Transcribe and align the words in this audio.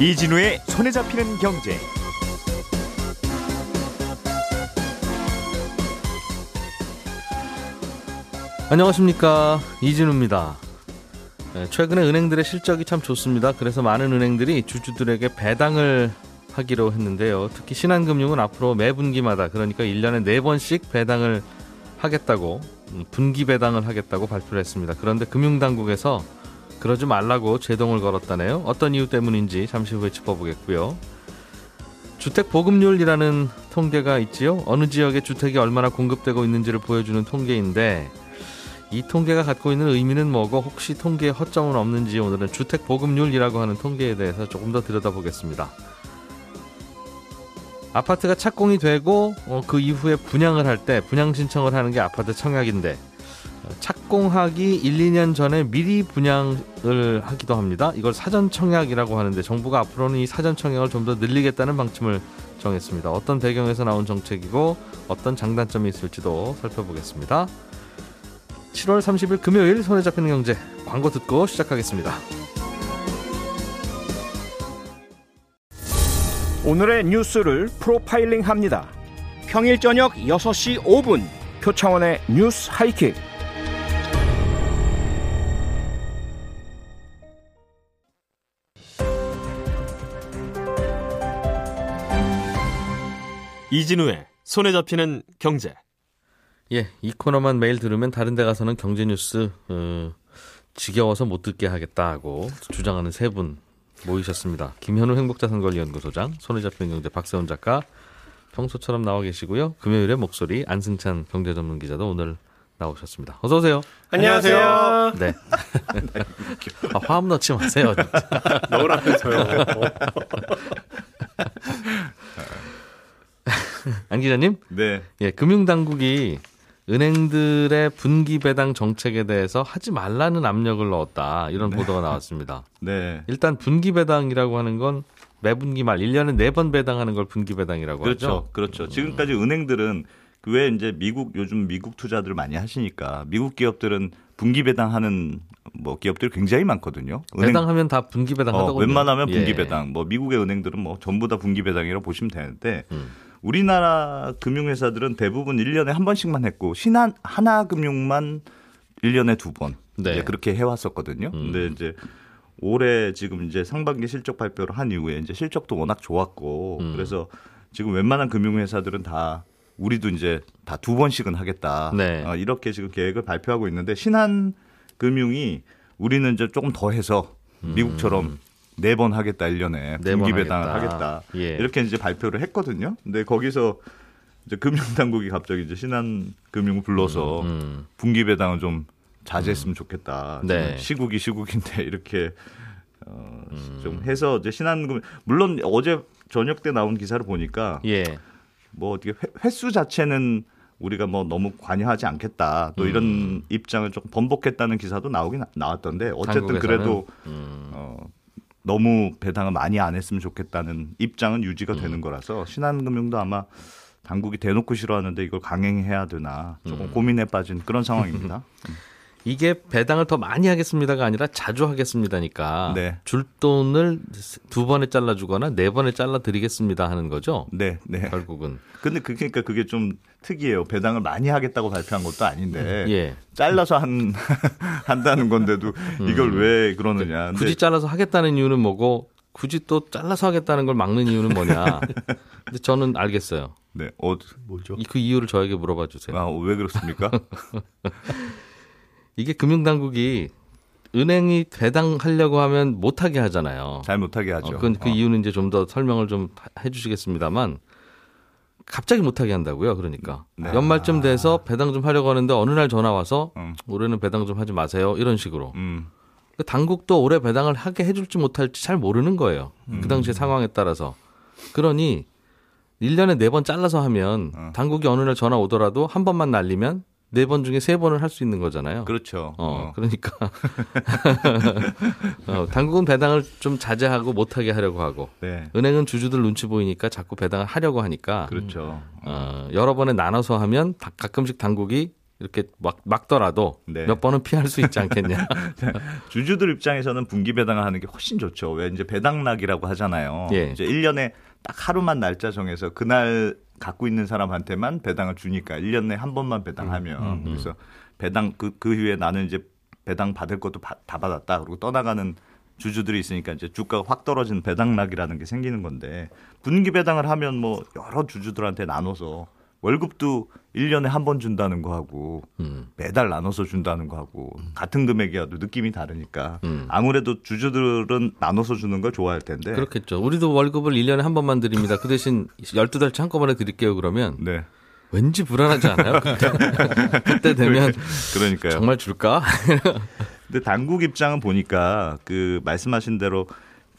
이진우의 0.00 0.60
손에 0.68 0.92
잡히는 0.92 1.38
경제. 1.38 1.76
안녕하십니까 8.70 9.58
이진우입니다. 9.82 10.56
네, 11.54 11.66
최근에 11.70 12.02
은행들의 12.02 12.44
실적이 12.44 12.84
참 12.84 13.02
좋습니다. 13.02 13.50
그래서 13.50 13.82
많은 13.82 14.12
은행들이 14.12 14.62
주주들에게 14.62 15.30
배당을 15.34 16.12
하기로 16.52 16.92
했는데요. 16.92 17.50
특히 17.52 17.74
신한금융은 17.74 18.38
앞으로 18.38 18.76
매 18.76 18.92
분기마다 18.92 19.48
그러니까 19.48 19.82
1년에 19.82 20.24
4번씩 20.24 20.92
배당을 20.92 21.42
하겠다고 21.98 22.60
음, 22.92 23.04
분기 23.10 23.44
배당을 23.44 23.88
하겠다고 23.88 24.28
발표를 24.28 24.60
했습니다. 24.60 24.94
그런데 25.00 25.24
금융당국에서 25.24 26.22
그러지 26.80 27.06
말라고 27.06 27.58
제동을 27.58 28.00
걸었다네요. 28.00 28.62
어떤 28.64 28.94
이유 28.94 29.08
때문인지 29.08 29.66
잠시 29.66 29.94
후에 29.94 30.10
짚어보겠고요. 30.10 30.96
주택 32.18 32.50
보급률이라는 32.50 33.48
통계가 33.70 34.18
있지요. 34.18 34.62
어느 34.66 34.88
지역에 34.88 35.20
주택이 35.20 35.58
얼마나 35.58 35.88
공급되고 35.88 36.44
있는지를 36.44 36.80
보여주는 36.80 37.22
통계인데 37.24 38.10
이 38.90 39.02
통계가 39.06 39.42
갖고 39.44 39.70
있는 39.70 39.88
의미는 39.88 40.30
뭐고 40.30 40.60
혹시 40.60 40.94
통계에 40.94 41.30
허점은 41.30 41.76
없는지 41.76 42.18
오늘은 42.18 42.48
주택 42.48 42.86
보급률이라고 42.86 43.60
하는 43.60 43.76
통계에 43.76 44.16
대해서 44.16 44.48
조금 44.48 44.72
더 44.72 44.80
들여다보겠습니다. 44.80 45.70
아파트가 47.92 48.34
착공이 48.34 48.78
되고 48.78 49.34
어, 49.46 49.62
그 49.66 49.80
이후에 49.80 50.16
분양을 50.16 50.66
할 50.66 50.78
때 50.78 51.00
분양 51.00 51.32
신청을 51.34 51.74
하는 51.74 51.90
게 51.90 52.00
아파트 52.00 52.32
청약인데 52.34 52.92
어, 52.92 53.07
착공하기 53.80 54.76
1, 54.76 54.98
2년 54.98 55.34
전에 55.34 55.64
미리 55.64 56.02
분양을 56.02 57.22
하기도 57.24 57.54
합니다. 57.56 57.92
이걸 57.94 58.12
사전 58.14 58.50
청약이라고 58.50 59.18
하는데 59.18 59.40
정부가 59.42 59.80
앞으로는 59.80 60.18
이 60.18 60.26
사전 60.26 60.56
청약을 60.56 60.88
좀 60.90 61.04
더 61.04 61.14
늘리겠다는 61.14 61.76
방침을 61.76 62.20
정했습니다. 62.58 63.10
어떤 63.10 63.38
배경에서 63.38 63.84
나온 63.84 64.04
정책이고 64.04 64.76
어떤 65.06 65.36
장단점이 65.36 65.88
있을지도 65.88 66.56
살펴보겠습니다. 66.60 67.46
7월 68.72 69.00
30일 69.00 69.40
금요일 69.40 69.82
손에 69.82 70.02
잡히는 70.02 70.28
경제 70.28 70.56
광고 70.84 71.10
듣고 71.10 71.46
시작하겠습니다. 71.46 72.12
오늘의 76.64 77.04
뉴스를 77.04 77.68
프로파일링 77.78 78.42
합니다. 78.42 78.88
평일 79.46 79.78
저녁 79.80 80.12
6시 80.14 80.82
5분 80.82 81.24
표창원의 81.62 82.20
뉴스 82.28 82.68
하이킥. 82.70 83.14
이진우의 93.70 94.26
손에 94.44 94.72
잡히는 94.72 95.22
경제. 95.38 95.74
예, 96.72 96.88
이 97.02 97.12
코너만 97.12 97.58
매일 97.58 97.78
들으면 97.78 98.10
다른 98.10 98.34
데 98.34 98.44
가서는 98.44 98.76
경제 98.76 99.04
뉴스 99.04 99.50
어, 99.68 100.12
지겨워서 100.74 101.24
못 101.24 101.42
듣게 101.42 101.66
하겠다 101.66 102.08
하고 102.10 102.48
주장하는 102.72 103.10
세 103.10 103.28
분 103.28 103.58
모이셨습니다. 104.06 104.74
김현우 104.78 105.16
행복자산관리연구소장, 105.16 106.34
손에 106.38 106.60
잡히는 106.60 106.92
경제 106.92 107.08
박세훈 107.08 107.48
작가, 107.48 107.82
평소처럼 108.52 109.02
나와 109.02 109.22
계시고요. 109.22 109.74
금요일에 109.80 110.14
목소리 110.14 110.64
안승찬 110.68 111.26
경제전문 111.30 111.80
기자도 111.80 112.08
오늘 112.10 112.36
나오셨습니다. 112.78 113.40
어서 113.42 113.56
오세요. 113.56 113.80
안녕하세요. 114.10 115.14
네. 115.18 115.34
아, 116.94 117.00
화음 117.08 117.26
넣지 117.26 117.52
마세요. 117.54 117.92
넣으라면서요. 118.70 119.46
안 124.18 124.22
기자님? 124.22 124.56
네. 124.68 125.02
예, 125.20 125.30
금융당국이 125.30 126.38
은행들의 126.90 127.90
분기 127.90 128.38
배당 128.38 128.74
정책에 128.74 129.24
대해서 129.24 129.62
하지 129.62 129.90
말라는 129.92 130.44
압력을 130.44 130.88
넣었다. 130.88 131.50
이런 131.50 131.70
네. 131.70 131.76
보도가 131.76 132.00
나왔습니다. 132.00 132.64
네. 132.80 133.22
일단 133.28 133.56
분기 133.56 133.92
배당이라고 133.92 134.58
하는 134.58 134.78
건 134.78 135.04
매분기 135.40 135.84
말 135.84 135.98
1년에 135.98 136.36
4번 136.50 136.72
배당하는 136.72 137.14
걸 137.14 137.26
분기 137.26 137.54
배당이라고 137.54 138.02
그렇죠. 138.02 138.26
하죠. 138.26 138.48
그렇죠. 138.52 138.88
지금까지 138.88 139.34
은행들은 139.34 140.04
그왜 140.40 140.68
이제 140.68 140.92
미국 140.96 141.32
요즘 141.36 141.68
미국 141.68 141.96
투자들 141.96 142.34
많이 142.34 142.56
하시니까 142.56 143.24
미국 143.28 143.54
기업들은 143.54 144.10
분기 144.36 144.62
배당하는 144.62 145.40
뭐 145.74 145.98
기업들이 145.98 146.30
굉장히 146.30 146.64
많거든요. 146.64 147.22
은행- 147.36 147.48
배당하면 147.48 147.88
다 147.88 148.02
분기 148.02 148.34
배당 148.34 148.54
어, 148.54 148.62
하더군요. 148.62 148.86
웬만하면 148.86 149.26
분기 149.30 149.50
예. 149.50 149.54
배당. 149.54 149.92
뭐 149.92 150.04
미국의 150.04 150.40
은행들은 150.40 150.80
뭐 150.80 150.96
전부 151.00 151.28
다 151.28 151.36
분기 151.36 151.62
배당이라고 151.62 152.02
보시면 152.02 152.30
되는데 152.30 152.84
음. 152.92 153.08
우리나라 153.42 154.34
금융회사들은 154.40 155.16
대부분 155.16 155.56
1년에 155.56 155.86
한 155.86 156.04
번씩만 156.04 156.44
했고 156.44 156.74
신한 156.74 157.12
하나금융만 157.22 158.40
1년에 159.02 159.38
두 159.38 159.52
번. 159.52 159.76
네. 159.96 160.22
그렇게 160.22 160.54
해 160.54 160.62
왔었거든요. 160.62 161.30
음. 161.34 161.52
근데 161.52 161.66
이제 161.66 161.94
올해 162.60 163.12
지금 163.12 163.44
이제 163.44 163.64
상반기 163.64 164.06
실적 164.08 164.36
발표를 164.36 164.76
한 164.76 164.90
이후에 164.90 165.18
이제 165.18 165.32
실적도 165.32 165.76
워낙 165.76 166.00
좋았고 166.00 166.78
음. 166.80 166.92
그래서 166.92 167.28
지금 167.72 167.92
웬만한 167.92 168.28
금융회사들은 168.28 169.02
다 169.02 169.44
우리도 169.76 170.08
이제 170.08 170.40
다 170.64 170.76
두 170.76 170.96
번씩은 170.96 171.34
하겠다. 171.34 171.92
네. 171.96 172.24
어, 172.24 172.34
이렇게 172.36 172.72
지금 172.72 172.90
계획을 172.90 173.22
발표하고 173.22 173.68
있는데 173.68 173.94
신한 173.94 174.54
금융이 174.96 175.62
우리는 175.98 176.32
이제 176.34 176.48
조금 176.48 176.72
더 176.72 176.90
해서 176.90 177.36
미국처럼 177.60 178.38
네 178.80 178.94
번 178.94 179.12
하겠다 179.12 179.46
1년에 179.46 179.74
음. 179.74 179.98
네번 180.02 180.18
분기 180.20 180.32
배당을 180.34 180.68
하겠다. 180.68 180.94
하겠다. 180.94 181.22
예. 181.36 181.56
이렇게 181.56 181.80
이제 181.80 181.96
발표를 181.96 182.40
했거든요. 182.42 182.96
근데 183.02 183.24
거기서 183.24 183.78
이제 184.46 184.56
금융당국이 184.56 185.28
갑자기 185.30 185.62
이제 185.62 185.74
신한금융을 185.74 186.82
불러서 186.82 187.42
음. 187.42 187.86
분기 187.96 188.24
배당은 188.24 188.60
좀 188.60 188.86
자제했으면 189.24 189.74
좋겠다. 189.74 190.40
네. 190.44 190.76
시국이 190.78 191.18
시국인데 191.18 191.82
이렇게 191.84 192.30
어, 193.06 193.42
음. 193.50 193.80
좀 193.82 194.02
해서 194.04 194.38
이제 194.38 194.50
신한금 194.50 195.00
물론 195.24 195.58
어제 195.64 195.98
저녁 196.30 196.62
때 196.62 196.72
나온 196.72 196.96
기사를 196.96 197.24
보니까 197.26 197.80
예. 197.84 198.04
뭐 198.70 198.92
어떻게 198.92 199.10
회- 199.10 199.32
횟수 199.44 199.72
자체는 199.72 200.44
우리가 200.78 201.06
뭐 201.08 201.24
너무 201.24 201.50
관여하지 201.58 202.06
않겠다. 202.06 202.72
또 202.76 202.86
이런 202.86 203.02
음. 203.02 203.42
입장을 203.48 203.90
조금 203.90 204.10
번복했다는 204.12 204.78
기사도 204.78 205.08
나오긴 205.08 205.40
나- 205.40 205.46
나왔던데 205.56 206.12
어쨌든 206.14 206.46
당국에서는. 206.46 206.60
그래도 206.60 207.06
음. 207.26 207.70
어, 208.68 208.72
너무 208.72 209.12
배당을 209.18 209.52
많이 209.52 209.80
안 209.80 209.96
했으면 209.96 210.20
좋겠다는 210.20 210.94
입장은 210.98 211.42
유지가 211.42 211.72
음. 211.72 211.80
되는 211.80 212.00
거라서 212.02 212.44
신한금융도 212.44 213.18
아마 213.18 213.44
당국이 214.02 214.36
대놓고 214.36 214.74
싫어하는데 214.74 215.24
이걸 215.24 215.40
강행해야 215.40 216.06
되나 216.06 216.58
조금 216.66 216.86
음. 216.86 216.90
고민에 216.92 217.24
빠진 217.24 217.60
그런 217.64 217.82
상황입니다. 217.82 218.44
이게 219.28 219.54
배당을 219.70 220.06
더 220.06 220.16
많이 220.16 220.48
하겠습니다가 220.48 221.04
아니라 221.04 221.26
자주 221.26 221.66
하겠습니다니까 221.66 222.72
네. 222.74 222.96
줄 223.04 223.24
돈을 223.40 224.00
두 224.48 224.64
번에 224.66 224.86
잘라주거나 224.86 225.50
네 225.50 225.68
번에 225.70 225.92
잘라드리겠습니다 225.92 226.88
하는 226.88 227.08
거죠. 227.10 227.46
네, 227.52 227.78
네. 227.86 228.08
결국은 228.08 228.58
근데 228.80 229.00
그- 229.00 229.14
그러니까 229.14 229.42
그게 229.42 229.66
좀 229.66 229.92
특이해요. 230.22 230.64
배당을 230.64 231.02
많이 231.02 231.28
하겠다고 231.28 231.68
발표한 231.70 232.04
것도 232.04 232.24
아닌데 232.24 232.86
예 232.88 233.16
잘라서 233.34 233.76
한 233.76 234.12
한다는 234.86 235.28
건데도 235.28 235.72
이걸 236.08 236.34
왜 236.36 236.74
그러느냐. 236.74 237.26
근데 237.26 237.30
음. 237.30 237.34
굳이 237.34 237.56
잘라서 237.56 237.86
하겠다는 237.86 238.36
이유는 238.36 238.58
뭐고 238.60 239.10
굳이 239.32 239.60
또 239.66 239.84
잘라서 239.90 240.26
하겠다는 240.28 240.64
걸 240.66 240.74
막는 240.74 241.06
이유는 241.06 241.28
뭐냐. 241.30 241.80
근데 242.44 242.58
저는 242.62 242.96
알겠어요. 242.96 243.54
네, 243.74 243.90
어, 244.02 244.16
뭐죠? 244.46 244.74
이- 244.78 244.84
그 244.84 244.98
이유를 244.98 245.28
저에게 245.28 245.54
물어봐 245.54 245.86
주세요. 245.88 246.16
아, 246.16 246.28
왜 246.30 246.56
그렇습니까? 246.56 247.10
이게 249.18 249.32
금융당국이 249.32 250.28
은행이 250.94 251.46
배당하려고 251.50 252.38
하면 252.40 252.80
못하게 252.80 253.18
하잖아요. 253.18 253.82
잘 253.84 253.98
못하게 253.98 254.32
하죠. 254.32 254.56
어, 254.56 254.58
그, 254.58 254.72
그 254.74 254.88
어. 254.88 254.92
이유는 254.92 255.20
이제 255.20 255.32
좀 255.32 255.50
더 255.50 255.66
설명을 255.66 256.06
좀 256.08 256.28
해주시겠습니다만 256.64 257.58
갑자기 258.64 259.02
못하게 259.02 259.32
한다고요. 259.32 259.76
그러니까 259.76 260.24
네. 260.36 260.50
연말쯤 260.54 261.00
돼서 261.00 261.38
배당 261.38 261.72
좀 261.72 261.84
하려고 261.84 262.10
하는데 262.10 262.32
어느 262.32 262.52
날 262.52 262.68
전화 262.68 262.92
와서 262.92 263.32
음. 263.36 263.54
올해는 263.66 263.98
배당 263.98 264.24
좀 264.24 264.38
하지 264.38 264.52
마세요. 264.52 264.94
이런 264.98 265.16
식으로. 265.16 265.52
음, 265.56 265.88
그 266.36 266.44
당국도 266.44 267.02
올해 267.02 267.18
배당을 267.18 267.54
하게 267.54 267.84
해줄지 267.84 268.18
못할지 268.18 268.62
잘 268.62 268.76
모르는 268.76 269.16
거예요. 269.16 269.50
그 269.82 269.88
당시의 269.88 270.14
상황에 270.14 270.46
따라서. 270.48 270.94
그러니 271.54 272.06
1년에 272.80 273.18
네번 273.18 273.42
잘라서 273.42 273.80
하면 273.82 274.32
어. 274.36 274.50
당국이 274.54 274.86
어느 274.86 275.00
날 275.00 275.14
전화 275.16 275.36
오더라도 275.36 275.86
한 275.88 276.04
번만 276.04 276.30
날리면 276.30 276.84
네 277.10 277.24
번 277.24 277.42
중에 277.42 277.58
세 277.58 277.78
번을 277.78 278.02
할 278.02 278.10
수 278.10 278.22
있는 278.22 278.38
거잖아요. 278.38 278.84
그렇죠. 278.84 279.34
어, 279.38 279.38
어. 279.38 279.72
그러니까 279.74 280.10
어, 282.26 282.46
당국은 282.50 282.84
배당을 282.84 283.24
좀 283.40 283.58
자제하고 283.58 284.12
못하게 284.12 284.50
하려고 284.50 284.80
하고 284.82 285.08
네, 285.20 285.50
은행은 285.54 285.86
주주들 285.86 286.20
눈치 286.20 286.46
보이니까 286.46 286.88
자꾸 286.88 287.16
배당을 287.16 287.46
하려고 287.46 287.80
하니까 287.82 288.26
그렇죠. 288.26 288.82
어, 289.06 289.48
여러 289.52 289.74
번에 289.74 289.92
나눠서 289.92 290.38
하면 290.38 290.74
다- 290.78 290.90
가끔씩 290.96 291.38
당국이 291.38 291.92
이렇게 292.20 292.44
막 292.58 292.78
막더라도 292.84 293.60
네. 293.66 293.86
몇 293.86 294.00
번은 294.00 294.22
피할 294.24 294.48
수 294.48 294.60
있지 294.60 294.80
않겠냐. 294.80 295.28
주주들 296.10 296.50
입장에서는 296.54 297.06
분기 297.06 297.32
배당을 297.32 297.64
하는 297.64 297.78
게 297.80 297.86
훨씬 297.86 298.18
좋죠. 298.18 298.50
왜 298.52 298.66
이제 298.72 298.82
배당락이라고 298.84 299.66
하잖아요. 299.68 300.26
예. 300.32 300.50
이제 300.50 300.64
1년에 300.64 301.12
딱 301.42 301.68
하루만 301.68 302.00
날짜 302.00 302.30
정해서 302.30 302.70
그날 302.70 303.36
갖고 303.60 303.86
있는 303.88 304.06
사람한테만 304.06 304.80
배당을 304.80 305.14
주니까 305.16 305.58
1년에 305.58 305.96
한 305.96 306.14
번만 306.14 306.44
배당하면 306.44 307.02
그래서 307.24 307.54
배당 307.98 308.32
그, 308.36 308.56
그 308.58 308.74
후에 308.74 308.96
나는 308.96 309.24
이제 309.26 309.44
배당 309.84 310.14
받을 310.14 310.38
것도 310.38 310.60
바- 310.60 310.76
다 310.86 310.98
받았다. 310.98 311.40
그리고 311.40 311.56
떠나가는 311.56 312.14
주주들이 312.58 312.98
있으니까 313.00 313.32
이제 313.32 313.48
주가가 313.52 313.84
확 313.88 314.04
떨어지는 314.04 314.42
배당락이라는 314.42 315.18
게 315.18 315.24
생기는 315.24 315.62
건데 315.62 316.10
분기 316.42 316.70
배당을 316.70 317.08
하면 317.08 317.36
뭐 317.36 317.62
여러 317.76 318.06
주주들한테 318.06 318.66
나눠서 318.66 319.26
월급도 319.60 320.28
1년에 320.54 320.86
한 320.86 321.04
번 321.04 321.18
준다는 321.20 321.62
거 321.62 321.74
하고 321.74 322.22
음. 322.40 322.68
매달 322.76 323.08
나눠서 323.08 323.44
준다는 323.44 323.88
거 323.88 323.96
하고 323.96 324.30
같은 324.54 324.86
금액이어도 324.86 325.38
느낌이 325.38 325.72
다르니까 325.72 326.40
음. 326.44 326.64
아무래도 326.68 327.22
주주들은 327.22 328.12
나눠서 328.20 328.54
주는 328.56 328.80
걸 328.80 328.92
좋아할 328.92 329.20
텐데 329.20 329.52
그렇겠죠. 329.52 330.00
우리도 330.02 330.32
월급을 330.32 330.72
1년에 330.72 331.02
한 331.02 331.14
번만 331.14 331.40
드립니다. 331.40 331.76
그 331.78 331.88
대신 331.88 332.28
12달치 332.42 332.98
한꺼번에 332.98 333.34
드릴게요 333.34 333.74
그러면 333.74 334.16
네 334.20 334.44
왠지 334.90 335.22
불안하지 335.22 335.66
않아요? 335.68 336.00
그때, 336.00 336.30
그때 337.04 337.34
되면 337.34 337.72
그러니까요. 338.14 338.52
정말 338.52 338.78
줄까? 338.78 339.22
근데 340.26 340.40
당국 340.44 340.82
입장은 340.82 341.20
보니까 341.20 341.98
그 342.04 342.40
말씀하신 342.44 342.98
대로 342.98 343.26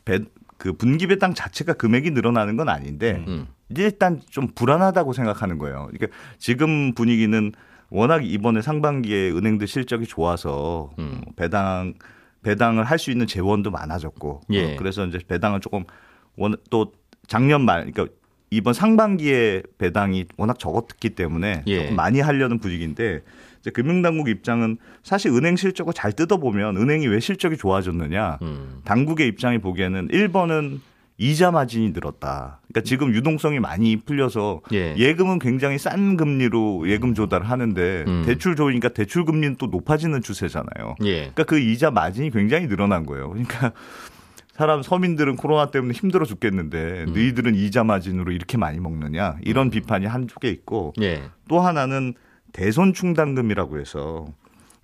배, 0.05 0.19
그 0.59 0.73
분기 0.73 1.07
배당 1.07 1.33
자체가 1.33 1.73
금액이 1.73 2.11
늘어나는 2.11 2.57
건 2.57 2.67
아닌데 2.69 3.23
음. 3.27 3.47
이제 3.69 3.85
일단 3.85 4.19
좀 4.29 4.49
불안하다고 4.53 5.13
생각하는 5.13 5.57
거예요. 5.57 5.89
그러니까 5.89 6.07
지금 6.37 6.93
분위기는 6.93 7.51
워낙 7.89 8.23
이번에 8.25 8.61
상반기에 8.61 9.31
은행들 9.31 9.67
실적이 9.67 10.05
좋아서 10.05 10.91
음. 10.99 11.21
어, 11.25 11.31
배당 11.35 11.93
배당을 12.43 12.83
할 12.83 12.99
수 12.99 13.09
있는 13.09 13.25
재원도 13.25 13.71
많아졌고 13.71 14.41
예. 14.51 14.73
어, 14.73 14.75
그래서 14.77 15.05
이제 15.05 15.19
배당을 15.27 15.61
조금 15.61 15.85
원, 16.35 16.55
또 16.69 16.91
작년 17.25 17.63
말 17.63 17.89
그러니까 17.91 18.13
이번 18.51 18.73
상반기에 18.73 19.63
배당이 19.77 20.25
워낙 20.37 20.59
적었기 20.59 21.11
때문에 21.11 21.63
예. 21.67 21.83
조금 21.83 21.95
많이 21.95 22.19
하려는 22.19 22.59
분위기인데 22.59 23.21
이제 23.59 23.71
금융당국 23.71 24.29
입장은 24.29 24.77
사실 25.03 25.31
은행 25.31 25.55
실적을 25.55 25.93
잘 25.93 26.13
뜯어보면 26.13 26.77
은행이 26.77 27.07
왜 27.07 27.19
실적이 27.19 27.57
좋아졌느냐 27.57 28.39
음. 28.41 28.81
당국의 28.85 29.27
입장이 29.27 29.59
보기에는 29.59 30.09
1번은 30.09 30.79
이자 31.21 31.51
마진이 31.51 31.91
늘었다. 31.91 32.61
그러니까 32.69 32.87
지금 32.87 33.13
유동성이 33.13 33.59
많이 33.59 33.97
풀려서 33.97 34.61
예. 34.71 34.95
예금은 34.97 35.39
굉장히 35.39 35.77
싼 35.77 36.15
금리로 36.15 36.89
예금 36.89 37.13
조달을 37.13 37.49
하는데 37.49 38.05
음. 38.07 38.23
대출 38.25 38.55
좋으니까 38.55 38.89
대출 38.89 39.25
금리는 39.25 39.57
또 39.57 39.67
높아지는 39.67 40.21
추세잖아요. 40.21 40.95
예. 41.03 41.17
그러니까 41.17 41.43
그 41.43 41.59
이자 41.59 41.91
마진이 41.91 42.31
굉장히 42.31 42.67
늘어난 42.67 43.05
거예요. 43.05 43.29
그러니까 43.31 43.73
사람 44.53 44.81
서민들은 44.81 45.35
코로나 45.35 45.71
때문에 45.71 45.93
힘들어 45.93 46.25
죽겠는데 46.25 47.05
음. 47.07 47.13
너희들은 47.13 47.55
이자 47.55 47.83
마진으로 47.83 48.31
이렇게 48.31 48.57
많이 48.57 48.79
먹느냐 48.79 49.37
이런 49.41 49.69
비판이 49.69 50.05
한쪽에 50.05 50.49
있고 50.49 50.93
예. 51.01 51.23
또 51.49 51.59
하나는 51.59 52.13
대손 52.53 52.93
충당금이라고 52.93 53.79
해서 53.79 54.27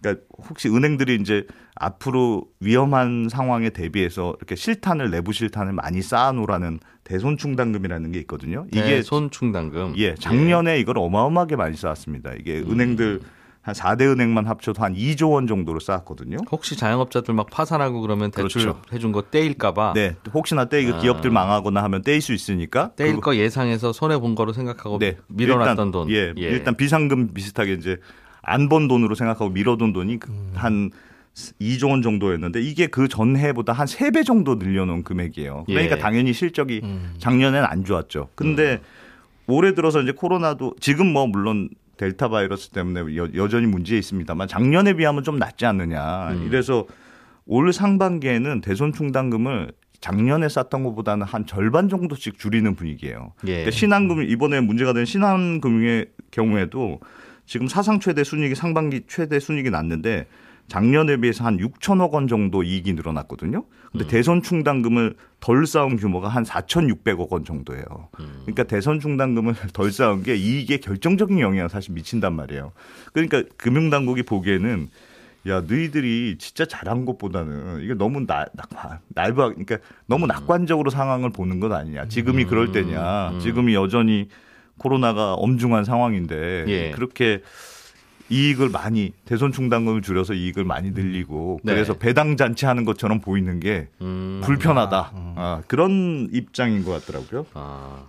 그러니까 0.02 0.24
혹시 0.50 0.70
은행들이 0.70 1.16
이제 1.16 1.46
앞으로 1.76 2.46
위험한 2.60 3.28
상황에 3.30 3.70
대비해서 3.70 4.36
이렇게 4.38 4.56
실탄을 4.56 5.10
내부 5.10 5.34
실탄을 5.34 5.74
많이 5.74 6.02
쌓아놓으라는 6.02 6.80
대손 7.04 7.38
충당금이라는 7.38 8.12
게 8.12 8.20
있거든요. 8.20 8.66
이게 8.72 9.02
손 9.02 9.30
충당금. 9.32 9.94
예 9.98 10.16
작년에 10.16 10.80
이걸 10.80 10.98
어마어마하게 10.98 11.56
많이 11.56 11.76
쌓았습니다. 11.76 12.34
이게 12.34 12.60
음. 12.60 12.72
은행들 12.72 13.22
한 13.66 13.74
4대 13.74 14.02
은행만 14.04 14.46
합쳐도 14.46 14.84
한 14.84 14.94
2조 14.94 15.32
원 15.32 15.48
정도로 15.48 15.80
쌓았거든요. 15.80 16.38
혹시 16.52 16.76
자영업자들 16.78 17.34
막 17.34 17.50
파산하고 17.50 18.00
그러면 18.02 18.30
대출 18.30 18.62
그렇죠. 18.62 18.80
해준 18.94 19.12
거 19.12 19.24
떼일까봐 19.24 19.94
네, 19.96 20.16
혹시나 20.36 20.66
떼 20.66 20.84
이거 20.84 20.98
아. 20.98 21.00
기업들 21.00 21.32
망하거나 21.32 21.82
하면 21.82 22.04
떼일 22.04 22.22
수 22.22 22.32
있으니까 22.34 22.92
떼일 22.96 23.20
거 23.22 23.36
예상해서 23.36 23.92
손해 23.92 24.20
본 24.20 24.36
거로 24.36 24.54
생각하고 24.54 25.00
네, 25.00 25.18
밀어놨던 25.30 25.72
일단, 25.72 25.92
돈. 25.92 26.12
예, 26.12 26.32
일단 26.38 26.76
비상금 26.76 27.34
비슷하게 27.34 27.74
이제 27.74 27.98
안 28.44 28.70
번 28.70 28.88
돈으로 28.88 29.16
생각하고 29.16 29.50
밀어둔 29.50 29.94
돈이 29.94 30.20
그한 30.20 30.92
2조 31.60 31.90
원 31.90 32.04
정도였는데 32.04 32.62
이게 32.62 32.86
그 32.86 33.08
전해보다 33.08 33.74
한 33.74 33.88
3배 33.88 34.24
정도 34.28 34.56
늘려놓은 34.56 35.02
금액이에요. 35.04 35.64
그러니까 35.66 35.96
예. 35.96 36.00
당연히 36.00 36.34
실적이 36.34 36.84
작년에는 37.18 37.68
안 37.68 37.84
좋았죠. 37.84 38.30
근데 38.36 38.80
올해 39.48 39.74
들어서 39.74 40.02
이제 40.04 40.12
코로나도 40.12 40.76
지금 40.80 41.12
뭐 41.12 41.26
물론 41.26 41.70
델타 41.98 42.30
바이러스 42.30 42.70
때문에 42.70 43.16
여, 43.16 43.28
여전히 43.36 43.68
문제 43.68 43.98
있습니다만 43.98 44.48
작년에 44.48 44.94
비하면 44.94 45.24
좀 45.24 45.38
낫지 45.38 45.66
않느냐. 45.66 46.32
음. 46.32 46.46
이래서 46.48 46.86
올 47.46 47.72
상반기에는 47.72 48.62
대손 48.62 48.94
충당금을 48.94 49.72
작년에 50.02 50.50
쌌던 50.50 50.84
것보다는 50.84 51.26
한 51.26 51.46
절반 51.46 51.90
정도씩 51.90 52.38
줄이는 52.38 52.76
분위기예요. 52.76 53.34
예. 53.46 53.52
그러니까 53.52 53.72
신한금융 53.72 54.28
이번에 54.28 54.62
문제가 54.62 54.94
된 54.94 55.06
신한금융의 55.06 56.08
경우에도 56.32 57.00
지금 57.46 57.68
사상 57.68 58.00
최대 58.00 58.24
순이익이 58.24 58.56
상반기 58.56 59.04
최대 59.08 59.40
순이익이 59.40 59.70
났는데 59.70 60.28
작년에 60.68 61.18
비해서 61.18 61.44
한 61.44 61.58
6천억 61.58 62.12
원 62.12 62.28
정도 62.28 62.64
이익이 62.64 62.94
늘어났거든요. 62.94 63.66
근데 63.92 64.08
대선 64.08 64.42
충당금을 64.42 65.16
덜 65.40 65.66
쌓은 65.66 65.96
규모가 65.96 66.28
한 66.28 66.44
4,600억 66.44 67.30
원 67.32 67.46
정도예요. 67.46 67.86
그러니까 68.42 68.64
대선 68.64 69.00
충당금을 69.00 69.54
덜 69.74 69.92
쌓은 69.92 70.24
게 70.24 70.36
이익에 70.36 70.78
결정적인 70.78 71.40
영향을 71.40 71.70
사실 71.70 71.94
미친단 71.94 72.34
말이에요. 72.34 72.74
그러니까 73.14 73.44
금융당국이 73.58 74.24
보기에는 74.24 74.90
야, 75.48 75.62
너희들이 75.62 76.38
진짜 76.40 76.66
잘한 76.66 77.06
것보다는 77.06 77.84
이게 77.84 77.94
너무 77.94 78.26
나, 78.26 78.46
나, 78.54 79.00
날바, 79.10 79.50
그러니까 79.50 79.78
너무 80.08 80.26
낙관적으로 80.26 80.90
상황을 80.90 81.30
보는 81.30 81.60
것 81.60 81.72
아니냐. 81.72 82.08
지금이 82.08 82.46
그럴 82.46 82.72
때냐. 82.72 83.38
지금이 83.40 83.76
여전히 83.76 84.28
코로나가 84.78 85.36
엄중한 85.36 85.86
상황인데 85.86 86.66
예. 86.68 86.92
그렇게 86.92 87.42
이익을 88.30 88.70
많이 88.70 89.14
대손 89.26 89.52
충당금을 89.52 90.02
줄여서 90.02 90.34
이익을 90.34 90.64
많이 90.64 90.92
늘리고 90.92 91.60
네. 91.64 91.74
그래서 91.74 91.94
배당 91.94 92.38
잔치 92.38 92.66
하는 92.66 92.84
것처럼 92.86 93.20
보이는 93.22 93.60
게 93.60 93.88
음. 94.02 94.42
불편하다. 94.44 95.12
아, 95.14 95.62
그런 95.68 96.30
입장인 96.32 96.84
것 96.84 96.92
같더라고요. 97.06 97.46
아. 97.54 98.04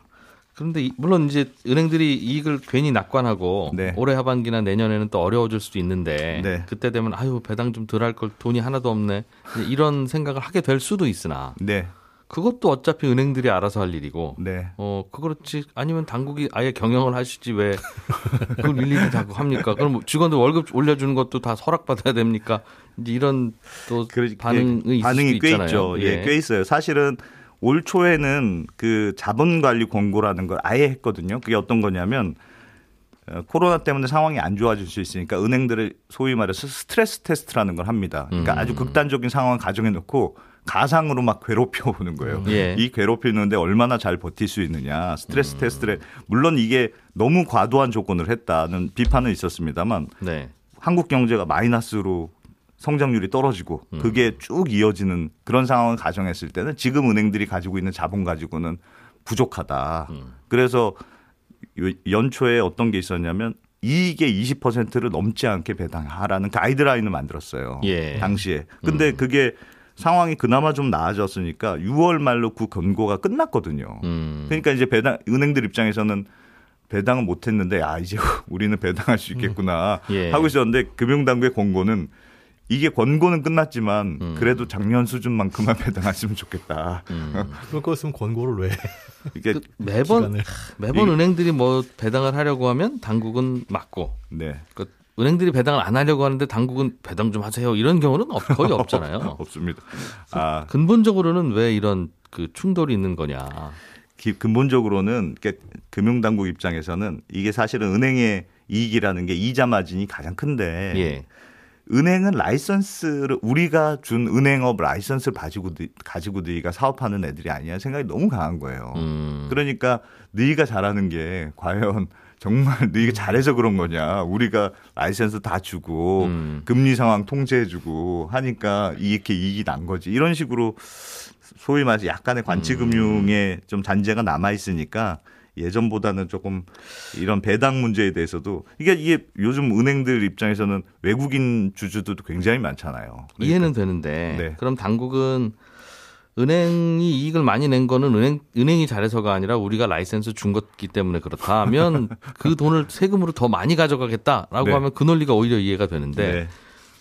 그런데 0.55 0.83
이- 0.87 0.93
물론 0.97 1.27
이제 1.27 1.53
은행들이 1.67 2.15
이익을 2.17 2.61
괜히 2.67 2.91
낙관하고 2.91 3.73
네. 3.75 3.93
올해 3.95 4.15
하반기나 4.15 4.63
내년에는 4.63 5.09
또 5.11 5.21
어려워질 5.21 5.61
수도 5.61 5.79
있는데 5.79 6.41
네. 6.43 6.65
그때 6.67 6.91
되면 6.91 7.13
아유 7.13 7.41
배당 7.47 7.75
좀 7.75 7.87
덜 7.87 8.03
할 8.03 8.15
걸 8.15 8.31
돈이 8.39 8.59
하나도 8.61 8.91
없네 8.91 9.25
이런 9.69 10.07
생각을 10.07 10.41
하게 10.41 10.63
될 10.63 10.81
수도 10.81 11.07
있으나 11.07 11.55
네, 11.61 11.87
그것도 12.29 12.69
어차피 12.71 13.07
은행들이 13.07 13.51
알아서 13.51 13.81
할 13.83 13.95
일이고 13.95 14.35
네. 14.39 14.67
어 14.79 15.05
그렇지 15.13 15.65
아니면 15.75 16.07
당국이 16.07 16.49
아예 16.53 16.73
경영을 16.73 17.15
하시지 17.15 17.53
왜 17.53 17.77
그걸 18.57 18.77
일일이 18.79 19.11
다 19.11 19.25
합니까? 19.33 19.75
그럼 19.75 19.93
뭐 19.93 20.01
직원들 20.05 20.37
월급 20.37 20.75
올려주는 20.75 21.15
것도 21.15 21.41
다 21.41 21.55
허락받아야 21.55 22.15
됩니까? 22.15 22.63
이제 22.99 23.13
이런 23.13 23.53
또 23.89 24.09
그러- 24.09 24.29
반응이 24.37 24.99
예, 24.99 25.03
반응이 25.03 25.39
꽤 25.39 25.49
있잖아요. 25.51 25.67
있죠. 25.67 25.97
예, 26.01 26.23
꽤 26.25 26.35
있어요. 26.37 26.65
사실은 26.65 27.17
올 27.61 27.83
초에는 27.85 28.67
그 28.77 29.13
자본관리 29.17 29.87
권고라는 29.89 30.47
걸 30.49 30.59
아예 30.63 30.89
했거든요. 30.91 31.41
그게 31.41 31.55
어떤 31.55 31.81
거냐면 31.81 32.35
어, 33.29 33.43
코로나 33.47 33.79
때문에 33.79 34.07
상황이 34.09 34.39
안 34.41 34.57
좋아질 34.57 34.87
수 34.87 35.01
있으니까 35.01 35.43
은행들을 35.43 35.95
소위 36.11 36.35
말해서 36.35 36.67
스트레스 36.67 37.21
테스트라는 37.21 37.77
걸 37.77 37.87
합니다. 37.89 38.27
그러니까 38.31 38.55
음. 38.55 38.59
아주 38.59 38.75
극단적인 38.75 39.31
상황을 39.31 39.59
가정해 39.59 39.91
놓고 39.91 40.37
가상으로 40.67 41.23
막 41.23 41.41
괴롭혀 41.47 41.93
보는 41.93 42.17
거예요. 42.17 42.45
예. 42.49 42.75
이 42.79 42.91
괴롭히는데 42.91 43.57
얼마나 43.57 43.99
잘 43.99 44.17
버틸 44.19 44.49
수 44.49 44.63
있느냐. 44.63 45.17
스트레스 45.17 45.55
음. 45.55 45.59
테스트를 45.61 46.01
물론 46.27 46.59
이게 46.59 46.93
너무 47.15 47.45
과도한 47.47 47.91
조건을 47.91 48.29
했다는 48.29 48.91
비판은 48.95 49.31
있었습니다만 49.31 50.09
네. 50.21 50.51
한국 50.79 51.09
경제가 51.09 51.47
마이너스로 51.47 52.31
성장률이 52.77 53.31
떨어지고 53.31 53.83
음. 53.95 54.01
그게 54.01 54.33
쭉 54.39 54.71
이어지는 54.71 55.31
그런 55.45 55.65
상황을 55.65 55.97
가정했을 55.97 56.51
때는 56.51 56.77
지금 56.77 57.11
은행들이 57.11 57.47
가지고 57.47 57.79
있는 57.79 57.91
자본 57.93 58.25
가지고는 58.25 58.77
부족하다. 59.25 60.09
음. 60.11 60.33
그래서 60.49 60.95
요- 61.81 61.93
연초에 62.11 62.61
어떤 62.61 62.91
게 62.91 62.99
있었냐면 62.99 63.55
이익의 63.83 64.43
20%를 64.43 65.11
넘지 65.11 65.47
않게 65.47 65.75
배당하라는 65.75 66.51
가이드라인을 66.51 67.11
만들었어요. 67.11 67.81
예. 67.85 68.19
당시에. 68.19 68.67
근데 68.85 69.11
음. 69.11 69.17
그게 69.17 69.55
상황이 69.97 70.35
그나마 70.35 70.73
좀 70.73 70.91
나아졌으니까 70.91 71.79
6월 71.79 72.19
말로 72.19 72.51
그 72.51 72.69
권고가 72.69 73.17
끝났거든요. 73.17 74.01
음. 74.05 74.45
그러니까 74.49 74.71
이제 74.71 74.87
배당 74.87 75.19
은행들 75.27 75.65
입장에서는 75.65 76.27
배당은 76.89 77.25
못 77.25 77.47
했는데 77.47 77.83
아 77.83 77.99
이제 77.99 78.17
우리는 78.47 78.79
배당할 78.79 79.19
수 79.19 79.33
있겠구나 79.33 80.01
예. 80.11 80.31
하고 80.31 80.47
있었는데 80.47 80.91
금융당국의 80.97 81.55
권고는 81.55 82.09
이게 82.69 82.89
권고는 82.89 83.43
끝났지만 83.43 84.19
음. 84.21 84.35
그래도 84.39 84.69
작년 84.69 85.07
수준만큼만 85.07 85.77
배당했으면 85.79 86.37
좋겠다. 86.37 87.03
그럴 87.69 87.83
거였으면 87.83 88.13
권고를 88.13 88.69
왜 88.69 88.71
이게 89.35 89.55
그 89.55 89.61
매번 89.79 90.23
시간을 90.23 90.43
매번 90.77 91.09
은행들이 91.09 91.53
뭐 91.53 91.83
배당을 91.97 92.35
하려고 92.35 92.69
하면 92.69 93.01
당국은 93.01 93.65
막고 93.69 94.17
네. 94.31 94.61
그 94.75 94.91
은행들이 95.19 95.51
배당을 95.53 95.81
안 95.81 95.97
하려고 95.97 96.25
하는데 96.25 96.45
당국은 96.47 96.99
배당 97.03 97.33
좀 97.33 97.43
하세요. 97.43 97.75
이런 97.75 98.01
경우는 98.01 98.27
없- 98.31 98.47
거의 98.49 98.71
없잖아요. 98.73 99.19
없습니다. 99.41 99.81
아, 100.33 100.67
근본적으로는 100.67 101.53
왜 101.53 101.75
이런 101.75 102.11
그 102.31 102.49
충돌이 102.53 102.93
있는 102.93 103.17
거냐. 103.17 103.49
기- 104.19 104.35
근본적으로는 104.35 105.37
금융당국 105.91 106.49
입장에서는 106.49 107.23
이게 107.33 107.53
사실은 107.53 107.95
은행의 107.95 108.47
이익이라는 108.69 109.27
게 109.27 109.35
이자 109.35 109.67
마진이 109.67 110.07
가장 110.07 110.35
큰데 110.35 110.93
예. 110.97 111.25
은행은 111.93 112.33
라이선스를 112.33 113.39
우리가 113.43 113.99
준 114.03 114.27
은행업 114.27 114.81
라이선스를 114.83 115.35
가지고 115.35 115.71
가지고 116.05 116.41
너희가 116.41 116.73
사업하는 116.73 117.25
애들이 117.25 117.49
아니야 117.49 117.79
생각이 117.79 118.09
너무 118.09 118.29
강한 118.29 118.59
거예요. 118.59 118.93
음. 118.97 119.47
그러니까 119.49 120.01
너희가 120.33 120.65
잘하는 120.65 121.09
게 121.09 121.53
과연 121.55 122.09
정말 122.47 122.77
너희가 122.95 123.13
잘해서 123.13 123.55
그런 123.55 123.77
거냐? 123.77 124.23
우리가 124.23 124.71
라이선스 124.95 125.41
다 125.41 125.59
주고 125.59 126.27
음. 126.27 126.63
금리 126.65 126.95
상황 126.95 127.27
통제해 127.27 127.67
주고 127.67 128.29
하니까 128.31 128.95
이렇게 128.99 129.35
이익이 129.35 129.65
난 129.65 129.85
거지. 129.85 130.13
이런 130.13 130.33
식으로 130.33 130.77
소위 131.41 131.83
말해서 131.83 132.07
약간의 132.07 132.45
관치 132.45 132.77
금융에 132.77 133.59
좀 133.67 133.83
잔재가 133.83 134.23
남아 134.23 134.53
있으니까 134.53 135.19
예전보다는 135.57 136.29
조금 136.29 136.63
이런 137.19 137.41
배당 137.43 137.81
문제에 137.81 138.13
대해서도 138.13 138.65
이게 138.79 138.93
이게 138.93 139.27
요즘 139.41 139.77
은행들 139.77 140.23
입장에서는 140.23 140.83
외국인 141.03 141.73
주주도 141.75 142.15
굉장히 142.15 142.61
많잖아요. 142.61 143.27
이해는 143.41 143.73
되는데 143.73 144.37
네. 144.39 144.55
그럼 144.57 144.77
당국은 144.77 145.53
은행이 146.39 147.11
이익을 147.11 147.43
많이 147.43 147.67
낸 147.67 147.87
거는 147.87 148.15
은행 148.15 148.41
은행이 148.57 148.87
잘해서가 148.87 149.33
아니라 149.33 149.57
우리가 149.57 149.87
라이센스 149.87 150.35
준 150.35 150.53
거기 150.53 150.87
때문에 150.87 151.21
그렇다 151.21 151.63
하면 151.63 152.09
그 152.39 152.57
돈을 152.57 152.87
세금으로 152.89 153.33
더 153.33 153.49
많이 153.49 153.75
가져가겠다라고 153.75 154.67
네. 154.67 154.73
하면 154.73 154.91
그 154.95 155.05
논리가 155.05 155.33
오히려 155.33 155.59
이해가 155.59 155.87
되는데 155.87 156.33
네. 156.33 156.49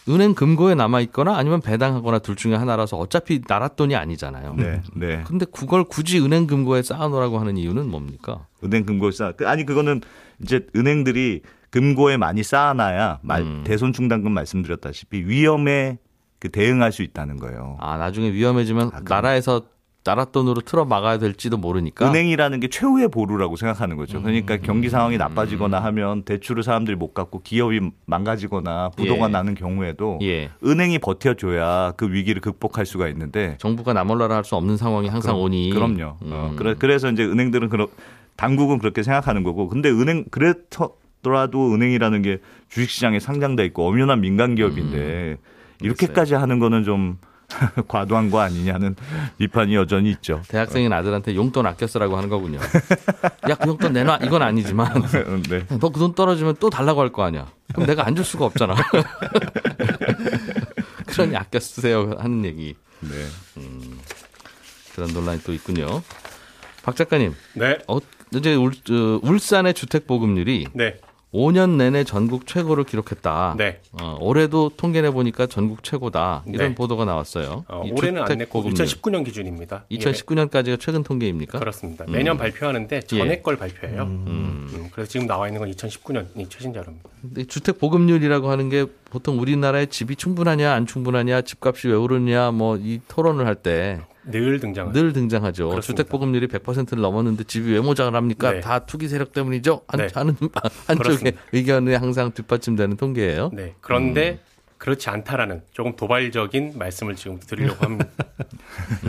은행 0.08 0.36
금고에 0.36 0.76
남아 0.76 1.02
있거나 1.02 1.36
아니면 1.36 1.62
배당하거나 1.62 2.20
둘 2.20 2.36
중에 2.36 2.54
하나라서 2.56 2.98
어차피 2.98 3.42
나라 3.42 3.68
돈이 3.68 3.96
아니잖아요. 3.96 4.54
네, 4.56 4.82
네. 4.94 5.24
근데 5.26 5.46
그걸 5.52 5.84
굳이 5.84 6.20
은행 6.20 6.46
금고에 6.46 6.84
쌓아 6.84 7.08
놓으라고 7.08 7.40
하는 7.40 7.58
이유는 7.58 7.90
뭡니까? 7.90 8.46
은행 8.64 8.86
금고 8.86 9.12
쌓 9.12 9.34
아니 9.46 9.66
그거는 9.66 10.02
이제 10.42 10.68
은행들이 10.76 11.42
금고에 11.72 12.18
많이 12.18 12.44
쌓아놔야 12.44 13.20
말, 13.24 13.42
음. 13.42 13.64
대손 13.66 13.92
충당금 13.94 14.32
말씀드렸다시피 14.32 15.24
위험에 15.26 15.98
그 15.98 16.05
대응할 16.50 16.92
수 16.92 17.02
있다는 17.04 17.38
거예요. 17.38 17.78
아 17.80 17.98
나중에 17.98 18.32
위험해지면 18.32 18.92
아. 18.94 19.02
나라에서 19.04 19.64
나라 20.04 20.26
돈으로 20.26 20.62
틀어 20.62 20.86
막아야 20.86 21.18
될지도 21.18 21.58
모르니까 21.58 22.08
은행이라는 22.08 22.60
게 22.60 22.68
최후의 22.68 23.08
보루라고 23.10 23.56
생각하는 23.56 23.98
거죠. 23.98 24.22
그러니까 24.22 24.58
경기 24.58 24.88
상황이 24.88 25.18
나빠지거나 25.18 25.80
하면 25.86 26.22
대출을 26.22 26.62
사람들이 26.62 26.96
못 26.96 27.16
갚고 27.16 27.42
기업이 27.42 27.80
망가지거나 28.06 28.90
부도가 28.96 29.26
예. 29.26 29.32
나는 29.32 29.56
경우에도 29.56 30.20
예 30.22 30.52
은행이 30.64 31.00
버텨줘야 31.00 31.94
그 31.98 32.12
위기를 32.12 32.40
극복할 32.40 32.86
수가 32.86 33.08
있는데 33.10 33.58
정부가 33.60 33.94
나몰라라 33.94 34.36
할 34.36 34.44
수 34.44 34.56
없는 34.56 34.78
상황이 34.78 35.08
항상 35.08 35.34
그럼- 35.34 35.44
오니 35.46 35.72
그럼요. 35.72 36.18
음. 36.22 36.30
어, 36.32 36.54
그래, 36.56 36.76
그래서 36.78 37.10
이제 37.10 37.24
은행들은 37.26 37.70
그런 37.70 37.88
당국은 38.38 38.78
그렇게 38.78 39.02
생각하는 39.02 39.42
거고, 39.44 39.70
근데 39.70 39.90
은행 39.90 40.26
그랬더라도 40.30 41.74
은행이라는 41.74 42.22
게 42.22 42.38
주식시장에 42.70 43.20
상장돼 43.20 43.66
있고 43.66 43.88
엄연한 43.88 44.22
민간 44.22 44.54
기업인데 44.56 45.38
이렇게까지 45.82 46.34
하는 46.36 46.60
거는 46.60 46.84
좀 46.84 47.18
과도한 47.88 48.32
거 48.32 48.40
아니냐는 48.40 48.96
비판이 49.38 49.76
여전히 49.76 50.10
있죠. 50.12 50.42
대학생인 50.48 50.92
아들한테 50.92 51.36
용돈 51.36 51.66
아껴 51.68 51.86
쓰라고 51.86 52.18
하는 52.18 52.28
거군요. 52.30 52.60
야, 53.50 53.56
그 53.56 53.68
용돈 53.70 53.94
내놔. 53.94 54.20
이건 54.24 54.42
아니지만 54.42 54.92
네. 55.50 55.66
너그 55.80 56.00
돈 56.00 56.16
떨어지면 56.16 56.56
또 56.60 56.70
달라고 56.70 57.02
할 57.02 57.10
거 57.12 57.24
아니야. 57.24 57.48
그럼 57.74 57.86
내가 57.88 58.06
안 58.08 58.16
줄 58.16 58.26
수가 58.26 58.46
없잖아. 58.46 58.76
그러니 61.08 61.36
아껴 61.36 61.60
쓰세요 61.60 62.16
하는 62.18 62.44
얘기. 62.46 62.76
네. 63.02 63.10
그런 64.96 65.14
논란이 65.14 65.42
또 65.44 65.54
있군요. 65.54 66.02
박 66.84 66.96
작가님, 66.96 67.34
네. 67.54 67.78
어, 67.88 67.98
이제 68.34 68.56
울, 68.56 68.72
어, 68.90 69.20
울산의 69.24 69.74
주택 69.74 70.08
보급률이 70.08 70.68
네. 70.74 71.00
5년 71.34 71.72
내내 71.72 72.06
전국 72.06 72.48
최고를 72.48 72.86
기록했다. 72.86 73.56
네. 73.58 73.82
어, 73.92 74.18
올해도 74.22 74.72
통계내 74.78 75.10
보니까 75.12 75.48
전국 75.48 75.84
최고다. 75.84 76.44
이런 76.48 76.70
네. 76.70 76.76
보도가 76.76 77.04
나왔어요. 77.04 77.66
어, 77.68 77.84
이 77.86 77.92
올해는 77.92 78.22
안 78.24 78.38
냈고 78.38 78.62
보급률. 78.62 78.86
2019년 78.86 79.26
기준입니다. 79.26 79.84
이게 79.90 80.10
2019년까지가 80.10 80.80
최근 80.80 81.04
통계입니까? 81.04 81.60
그렇습니다. 81.60 82.06
매년 82.08 82.38
발표하는데 82.38 83.02
전에 83.02 83.32
예. 83.32 83.42
걸 83.42 83.58
발표해요. 83.58 84.04
음, 84.04 84.90
그래서 84.94 85.10
지금 85.10 85.28
나와 85.28 85.48
있는 85.48 85.60
건 85.60 85.70
2019년이 85.72 86.50
최신 86.50 86.72
자료입니다. 86.74 87.10
주택 87.50 87.80
보급률이라고 87.80 88.50
하는 88.50 88.70
게 88.70 88.86
보통 89.10 89.40
우리나라에 89.40 89.88
집이 89.88 90.16
충분하냐 90.16 90.72
안 90.72 90.86
충분하냐 90.86 91.42
집값이 91.42 91.88
왜 91.90 91.96
오르냐 91.96 92.52
뭐 92.52 92.76
이 92.78 93.00
토론을 93.08 93.48
할때 93.48 94.00
늘늘 94.32 94.60
등장하죠. 94.60 95.14
등장하죠. 95.14 95.70
그렇습니다. 95.70 96.04
주택 96.04 96.10
보급률이 96.12 96.48
100%를 96.48 97.02
넘었는데 97.02 97.44
집이 97.46 97.74
왜 97.74 97.80
모자를 97.80 98.16
합니까? 98.16 98.52
네. 98.52 98.60
다 98.60 98.80
투기 98.80 99.08
세력 99.08 99.34
때문이죠. 99.34 99.82
한, 99.88 100.00
네. 100.00 100.08
하는 100.14 100.36
한쪽의. 100.88 101.34
의견에 101.54 101.96
항상 101.96 102.32
뒷받침되는 102.32 102.98
통계예요. 102.98 103.52
네. 103.54 103.76
그런데 103.82 104.32
음. 104.32 104.56
그렇지 104.78 105.10
않다라는 105.10 105.62
조금 105.72 105.96
도발적인 105.96 106.78
말씀을 106.78 107.16
지금 107.16 107.40
드리려고 107.40 107.84
합니다. 107.86 108.08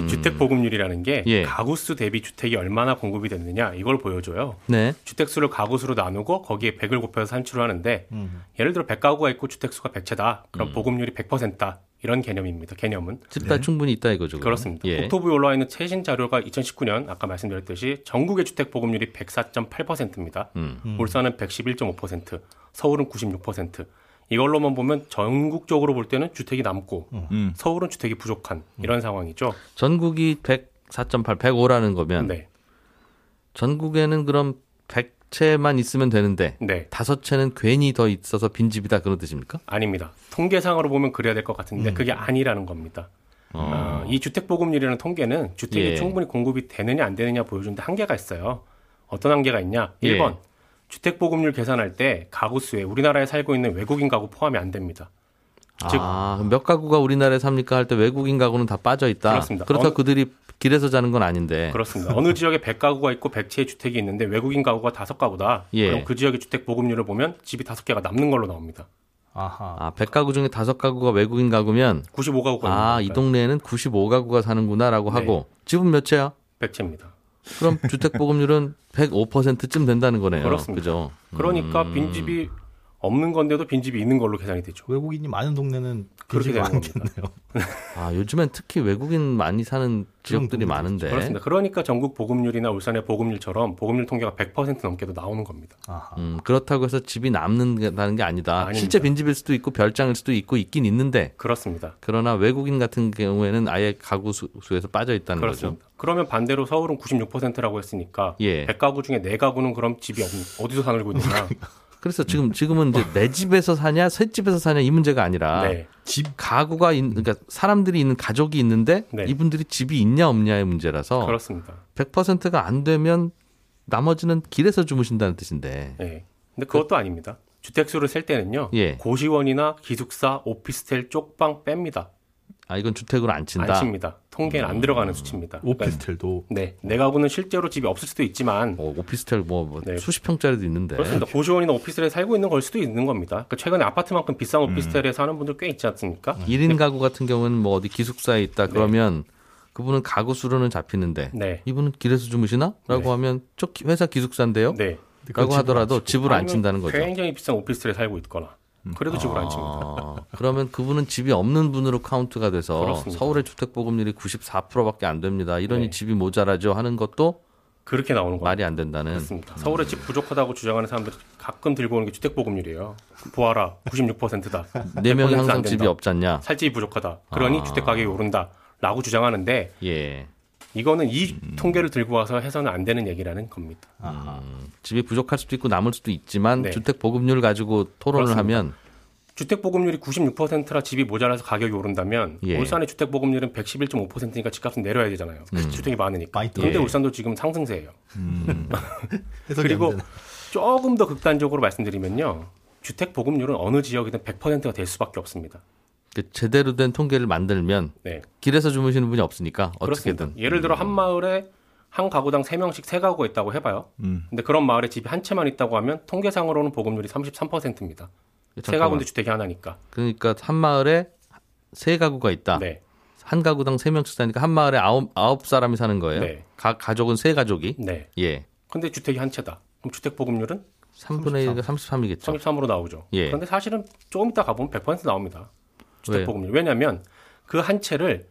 주택 0.08 0.38
보급률이라는 0.38 1.02
게 1.02 1.18
음. 1.18 1.24
예. 1.26 1.42
가구 1.42 1.76
수 1.76 1.96
대비 1.96 2.22
주택이 2.22 2.56
얼마나 2.56 2.96
공급이 2.96 3.28
됐느냐 3.28 3.74
이걸 3.74 3.98
보여줘요. 3.98 4.56
네. 4.66 4.94
주택 5.04 5.28
수를 5.28 5.50
가구 5.50 5.76
수로 5.76 5.94
나누고 5.94 6.42
거기에 6.42 6.76
100을 6.76 7.00
곱해서 7.00 7.26
산출을 7.26 7.62
하는데 7.62 8.06
음. 8.12 8.42
예를 8.58 8.72
들어 8.72 8.86
100가구가 8.86 9.30
있고 9.32 9.48
주택 9.48 9.72
수가 9.72 9.90
100채다. 9.90 10.38
음. 10.38 10.46
그럼 10.50 10.72
보급률이 10.72 11.12
100%다. 11.14 11.80
이런 12.02 12.22
개념입니다. 12.22 12.76
개념은. 12.76 13.20
집다 13.30 13.60
충분히 13.60 13.92
있다 13.92 14.12
이거죠. 14.12 14.38
그렇습니다. 14.40 14.86
예. 14.88 15.02
국토부에 15.02 15.32
올라와 15.32 15.54
있는 15.54 15.68
최신 15.68 16.04
자료가 16.04 16.40
2019년 16.42 17.08
아까 17.08 17.26
말씀드렸듯이 17.26 18.02
전국의 18.04 18.44
주택 18.44 18.70
보급률이 18.70 19.12
104.8%입니다. 19.12 20.50
음. 20.56 20.96
울산은 20.98 21.36
111.5%, 21.36 22.40
서울은 22.72 23.08
96%. 23.08 23.86
이걸로만 24.28 24.74
보면 24.74 25.06
전국적으로 25.08 25.94
볼 25.94 26.06
때는 26.06 26.32
주택이 26.34 26.62
남고 26.62 27.08
음. 27.30 27.52
서울은 27.54 27.90
주택이 27.90 28.16
부족한 28.16 28.64
이런 28.82 29.00
상황이죠. 29.00 29.54
전국이 29.76 30.36
104.8, 30.42 31.38
105라는 31.38 31.94
거면 31.94 32.26
네. 32.26 32.48
전국에는 33.54 34.26
그럼 34.26 34.54
100 34.88 35.15
채만 35.30 35.78
있으면 35.78 36.08
되는데 36.08 36.56
네. 36.60 36.86
다섯 36.90 37.22
채는 37.22 37.52
괜히 37.54 37.92
더 37.92 38.08
있어서 38.08 38.48
빈집이다 38.48 39.00
그런 39.00 39.18
뜻입니까? 39.18 39.58
아닙니다. 39.66 40.12
통계상으로 40.30 40.88
보면 40.88 41.12
그래야 41.12 41.34
될것 41.34 41.54
음. 41.54 41.56
같은데 41.56 41.92
그게 41.92 42.12
아니라는 42.12 42.66
겁니다. 42.66 43.08
어, 43.52 44.04
이 44.08 44.20
주택 44.20 44.46
보급률이라는 44.46 44.98
통계는 44.98 45.52
주택이 45.56 45.90
예. 45.90 45.96
충분히 45.96 46.26
공급이 46.26 46.68
되느냐 46.68 47.04
안 47.04 47.14
되느냐 47.14 47.42
보여주는데 47.42 47.82
한계가 47.82 48.14
있어요. 48.14 48.62
어떤 49.06 49.32
한계가 49.32 49.60
있냐? 49.60 49.94
예. 50.02 50.18
1번. 50.18 50.36
주택 50.88 51.18
보급률 51.18 51.52
계산할 51.52 51.94
때 51.94 52.28
가구 52.30 52.60
수에 52.60 52.82
우리나라에 52.82 53.26
살고 53.26 53.54
있는 53.54 53.74
외국인 53.74 54.08
가구 54.08 54.28
포함이 54.30 54.58
안 54.58 54.70
됩니다. 54.70 55.10
즉 55.90 55.98
아, 56.00 56.44
몇 56.48 56.64
가구가 56.64 56.98
우리나라에 56.98 57.38
삽니까 57.38 57.76
할 57.76 57.86
때 57.86 57.94
외국인 57.94 58.38
가구는 58.38 58.66
다 58.66 58.76
빠져 58.76 59.08
있다. 59.08 59.30
그렇습니다. 59.30 59.64
그렇다고 59.66 59.88
어느- 59.88 59.94
그들이 59.94 60.26
길에서 60.58 60.88
자는 60.88 61.12
건 61.12 61.22
아닌데. 61.22 61.70
그렇습니다. 61.72 62.14
어느 62.16 62.32
지역에 62.32 62.58
100가구가 62.58 63.12
있고 63.14 63.28
100채의 63.28 63.68
주택이 63.68 63.98
있는데 63.98 64.24
외국인 64.24 64.62
가구가 64.62 64.90
5가구다. 64.92 65.64
예. 65.74 65.90
그럼 65.90 66.04
그 66.06 66.14
지역의 66.14 66.40
주택 66.40 66.64
보급률을 66.64 67.04
보면 67.04 67.34
집이 67.44 67.64
5개가 67.64 68.02
남는 68.02 68.30
걸로 68.30 68.46
나옵니다. 68.46 68.86
아하. 69.34 69.76
아, 69.78 69.92
100가구 69.94 70.32
중에 70.32 70.48
5가구가 70.48 71.12
외국인 71.12 71.50
가구면 71.50 72.04
95가구가 72.10 72.64
아, 72.64 73.00
이 73.02 73.10
동네에는 73.10 73.58
95가구가 73.60 74.40
사는구나라고 74.40 75.10
네. 75.10 75.14
하고 75.20 75.46
집은 75.66 75.90
몇 75.90 76.06
채야? 76.06 76.32
100채입니다. 76.60 77.00
그럼 77.58 77.78
주택 77.90 78.14
보급률은 78.14 78.74
105%쯤 78.92 79.84
된다는 79.84 80.20
거네요. 80.20 80.42
그렇습니다. 80.48 80.80
그죠? 80.80 81.10
그러니까 81.36 81.82
음. 81.82 81.92
빈집이 81.92 82.48
없는 83.06 83.32
건데도 83.32 83.66
빈집이 83.66 84.00
있는 84.00 84.18
걸로 84.18 84.36
계산이 84.36 84.62
되죠. 84.62 84.84
외국인이 84.88 85.26
많은 85.28 85.54
동네는 85.54 86.08
그렇게 86.26 86.52
되는 86.52 86.68
겁니다. 86.68 86.92
많겠네요. 87.00 87.32
아, 87.96 88.12
요즘엔 88.14 88.50
특히 88.52 88.80
외국인 88.80 89.22
많이 89.22 89.64
사는 89.64 90.06
지역들이 90.22 90.66
많은데. 90.66 91.08
그렇습니다. 91.08 91.40
그러니까 91.40 91.82
전국 91.82 92.14
보급률이나 92.14 92.70
울산의 92.70 93.04
보급률처럼 93.04 93.76
보급률 93.76 94.06
통계가 94.06 94.32
100% 94.32 94.80
넘게도 94.82 95.12
나오는 95.14 95.44
겁니다. 95.44 95.76
아하. 95.86 96.16
음, 96.18 96.38
그렇다고 96.42 96.84
해서 96.84 97.00
집이 97.00 97.30
남는다는 97.30 98.16
게 98.16 98.22
아니다. 98.22 98.58
아닙니다. 98.58 98.72
실제 98.72 99.00
빈집일 99.00 99.34
수도 99.34 99.54
있고 99.54 99.70
별장일 99.70 100.16
수도 100.16 100.32
있고 100.32 100.56
있긴 100.56 100.84
있는데 100.84 101.32
그렇습니다. 101.36 101.94
그러나 102.00 102.34
외국인 102.34 102.78
같은 102.78 103.10
경우에는 103.12 103.68
아예 103.68 103.94
가구 103.98 104.32
수, 104.32 104.48
수에서 104.62 104.88
빠져 104.88 105.14
있다는 105.14 105.40
거죠. 105.40 105.58
그렇습니다. 105.58 105.86
그러면 105.96 106.26
반대로 106.26 106.66
서울은 106.66 106.98
96%라고 106.98 107.78
했으니까 107.78 108.36
예. 108.40 108.66
100가구 108.66 109.02
중에 109.02 109.22
4가구는 109.22 109.74
그럼 109.74 109.98
집이 110.00 110.22
없, 110.22 110.28
어디서 110.60 110.82
살고 110.82 111.12
있느냐? 111.12 111.48
그래서 112.00 112.24
지금 112.24 112.52
지금은 112.52 112.90
이제 112.90 113.04
내 113.14 113.30
집에서 113.30 113.74
사냐, 113.74 114.08
새 114.08 114.30
집에서 114.30 114.58
사냐 114.58 114.80
이 114.80 114.90
문제가 114.90 115.22
아니라 115.22 115.68
네. 115.68 115.88
집 116.04 116.26
가구가 116.36 116.92
있, 116.92 117.00
그러니까 117.00 117.34
사람들이 117.48 117.98
있는 117.98 118.16
가족이 118.16 118.58
있는데 118.60 119.04
네. 119.10 119.24
이분들이 119.26 119.64
집이 119.64 120.00
있냐 120.00 120.28
없냐의 120.28 120.64
문제라서 120.64 121.26
그렇습니다. 121.26 121.74
100%가 121.94 122.66
안 122.66 122.84
되면 122.84 123.30
나머지는 123.86 124.42
길에서 124.50 124.84
주무신다는 124.84 125.36
뜻인데. 125.36 125.96
네. 125.98 126.26
근데 126.54 126.66
그것도 126.66 126.96
아닙니다. 126.96 127.38
주택수를 127.60 128.06
셀 128.08 128.24
때는요. 128.24 128.70
예. 128.74 128.96
고시원이나 128.96 129.76
기숙사, 129.82 130.42
오피스텔 130.44 131.08
쪽방 131.08 131.64
뺍니다. 131.64 132.10
아 132.68 132.76
이건 132.76 132.94
주택으로 132.94 133.32
안 133.32 133.46
친다. 133.46 133.74
안 133.74 133.80
칩니다. 133.80 134.16
통계는 134.30 134.68
안 134.68 134.80
들어가는 134.80 135.12
수치입니다. 135.14 135.60
오피스텔도 135.62 136.46
네, 136.50 136.74
내 136.82 136.96
가구는 136.96 137.28
실제로 137.28 137.70
집이 137.70 137.86
없을 137.86 138.08
수도 138.08 138.24
있지만 138.24 138.74
어, 138.78 138.92
오피스텔 138.96 139.40
뭐, 139.40 139.64
뭐 139.64 139.80
네. 139.84 139.96
수십 139.98 140.24
평짜리도 140.24 140.64
있는데. 140.64 140.96
그렇습니다. 140.96 141.26
고시원이나 141.26 141.72
오피스텔에 141.74 142.08
살고 142.08 142.34
있는 142.34 142.48
걸 142.48 142.60
수도 142.62 142.78
있는 142.78 143.06
겁니다. 143.06 143.36
그러니까 143.48 143.56
최근에 143.56 143.84
아파트만큼 143.84 144.36
비싼 144.36 144.62
오피스텔에 144.62 145.12
사는 145.12 145.36
분들 145.36 145.56
꽤 145.58 145.68
있지 145.68 145.86
않습니까? 145.86 146.32
음. 146.32 146.44
1인 146.46 146.76
가구 146.76 146.98
같은 146.98 147.26
경우는 147.26 147.56
뭐 147.56 147.72
어디 147.74 147.88
기숙사에 147.88 148.42
있다 148.42 148.66
그러면 148.66 149.22
그분은 149.72 150.02
가구 150.02 150.34
수로는 150.34 150.70
잡히는데 150.70 151.30
네. 151.34 151.62
이분은 151.66 151.92
길에서 152.00 152.24
주무시나? 152.26 152.74
라고 152.88 153.02
네. 153.04 153.08
하면 153.10 153.40
저 153.56 153.66
기- 153.66 153.84
회사 153.86 154.06
기숙사인데요? 154.06 154.74
네. 154.74 154.98
라고 155.34 155.54
하더라도 155.54 156.02
집으로 156.02 156.34
안 156.34 156.46
친다는 156.46 156.80
거죠. 156.82 156.98
굉장히 156.98 157.32
비싼 157.34 157.54
오피스텔에 157.56 157.92
살고 157.94 158.18
있거나 158.18 158.56
그래도 158.94 159.18
집으로 159.18 159.40
안 159.40 159.48
칩니다. 159.48 159.70
아, 159.70 160.16
그러면 160.36 160.70
그분은 160.70 161.06
집이 161.08 161.32
없는 161.32 161.72
분으로 161.72 162.00
카운트가 162.00 162.50
돼서 162.50 162.78
그렇습니다. 162.80 163.18
서울의 163.18 163.44
주택 163.44 163.72
보급률이 163.72 164.12
94%밖에 164.12 165.06
안 165.06 165.20
됩니다. 165.20 165.58
이러니 165.58 165.84
네. 165.84 165.90
집이 165.90 166.14
모자라죠 166.14 166.72
하는 166.72 166.96
것도 166.96 167.40
그렇게 167.84 168.14
나오는 168.14 168.32
겁니다. 168.32 168.44
말이 168.50 168.64
안 168.64 168.74
된다는. 168.76 169.12
그렇습니다. 169.12 169.56
서울에 169.56 169.86
집 169.86 170.00
부족하다고 170.02 170.54
주장하는 170.54 170.88
사람들이 170.88 171.14
가끔 171.38 171.74
들고 171.74 171.96
오는 171.96 172.06
게 172.06 172.12
주택 172.12 172.34
보급률이에요. 172.34 172.96
보아라, 173.32 173.76
96%다. 173.86 174.66
네 175.02 175.14
명이 175.14 175.32
100%안 175.34 175.38
항상. 175.38 175.62
집이 175.62 175.86
없잖냐. 175.86 176.40
살 176.42 176.56
집이 176.56 176.72
부족하다. 176.72 177.18
그러니 177.30 177.60
아. 177.60 177.62
주택 177.64 177.84
가격이 177.84 178.06
오른다라고 178.06 179.02
주장하는데 179.02 179.72
예. 179.84 180.26
이거는 180.76 181.08
이 181.10 181.36
통계를 181.56 181.90
들고 181.90 182.14
와서 182.14 182.38
해서는 182.38 182.70
안 182.70 182.84
되는 182.84 183.08
얘기라는 183.08 183.48
겁니다. 183.48 183.88
집이 184.82 185.02
부족할 185.02 185.38
수도 185.38 185.56
있고 185.56 185.68
남을 185.68 185.92
수도 185.94 186.10
있지만 186.10 186.62
네. 186.62 186.70
주택 186.70 186.98
보급률 186.98 187.40
가지고 187.40 187.88
토론을 187.98 188.26
그렇습니다. 188.26 188.58
하면 188.58 188.74
주택 189.36 189.60
보급률이 189.60 189.98
96%라 189.98 190.80
집이 190.80 191.04
모자라서 191.04 191.44
가격이 191.44 191.72
오른다면 191.72 192.38
예. 192.44 192.58
울산의 192.58 192.86
주택 192.88 193.10
보급률은 193.10 193.52
111.5%니까 193.52 194.50
집값은 194.50 194.82
내려야 194.82 195.10
되잖아요. 195.10 195.44
음. 195.52 195.70
주택이 195.70 195.94
많으니까. 195.94 196.40
많이 196.40 196.50
그런데 196.52 196.78
예. 196.78 196.82
울산도 196.82 197.12
지금 197.12 197.36
상승세예요. 197.36 197.90
해석이 199.50 199.68
그리고. 199.68 199.94
조금 200.52 200.96
더 200.96 201.06
극단적으로 201.06 201.60
말씀드리면요. 201.60 202.46
주택 202.80 203.12
보급률은 203.12 203.56
어느 203.56 203.82
지역이든 203.82 204.20
100%가 204.20 204.72
될 204.72 204.86
수밖에 204.86 205.20
없습니다. 205.20 205.60
그 206.16 206.30
제대로 206.30 206.76
된 206.76 206.92
통계를 206.92 207.26
만들면 207.26 207.92
네. 208.02 208.22
길에서 208.40 208.70
주무시는 208.70 209.10
분이 209.10 209.20
없으니까 209.20 209.72
그렇습니다. 209.78 210.24
어떻게든 210.24 210.42
예를 210.42 210.62
들어 210.62 210.74
한 210.74 210.88
마을에 210.88 211.50
한 211.90 212.08
가구당 212.08 212.40
3명씩 212.40 212.86
세 212.86 213.00
가구가 213.00 213.26
있다고 213.26 213.52
해봐요. 213.52 213.90
음. 214.00 214.24
근데 214.30 214.42
그런 214.42 214.64
마을에 214.64 214.88
집이 214.88 215.10
한 215.10 215.22
채만 215.22 215.46
있다고 215.46 215.76
하면 215.76 216.00
통계상으로는 216.06 216.72
보급률이 216.72 217.06
33%입니다. 217.06 218.08
세. 218.62 218.78
가구인데 218.78 219.04
주택이 219.04 219.28
하나니까. 219.28 219.76
그러니까 219.90 220.34
한 220.40 220.56
마을에 220.56 221.10
세 221.74 221.98
가구가 221.98 222.30
있다. 222.30 222.60
네. 222.60 222.80
한 223.22 223.42
가구당 223.42 223.76
세 223.76 223.90
명씩 223.90 224.16
사니까 224.16 224.40
한 224.40 224.48
마을에 224.48 224.78
아홉 224.78 225.10
아홉 225.14 225.46
사람이 225.46 225.76
사는 225.76 226.00
거예요. 226.00 226.22
네. 226.22 226.44
가, 226.56 226.78
가족은 226.78 227.16
세 227.16 227.34
가족이. 227.34 227.76
네. 227.78 228.08
예. 228.16 228.46
근데 228.70 228.90
주택이 228.90 229.18
한 229.18 229.30
채다. 229.30 229.60
그럼 229.82 229.92
주택 229.92 230.16
보급률은 230.16 230.64
3분의 230.94 231.54
1가 231.54 231.60
33이겠죠. 231.60 232.38
33으로 232.38 232.66
나오죠. 232.66 233.06
예. 233.12 233.26
그런데 233.26 233.44
사실은 233.44 233.84
조금 234.08 234.30
이따 234.30 234.42
가보면 234.44 234.70
100% 234.70 235.04
나옵니다. 235.04 235.50
주택 236.06 236.18
왜요? 236.18 236.26
보급률. 236.26 236.52
왜냐하면 236.54 237.02
그 237.46 237.60
한 237.60 237.80
채를 237.80 238.28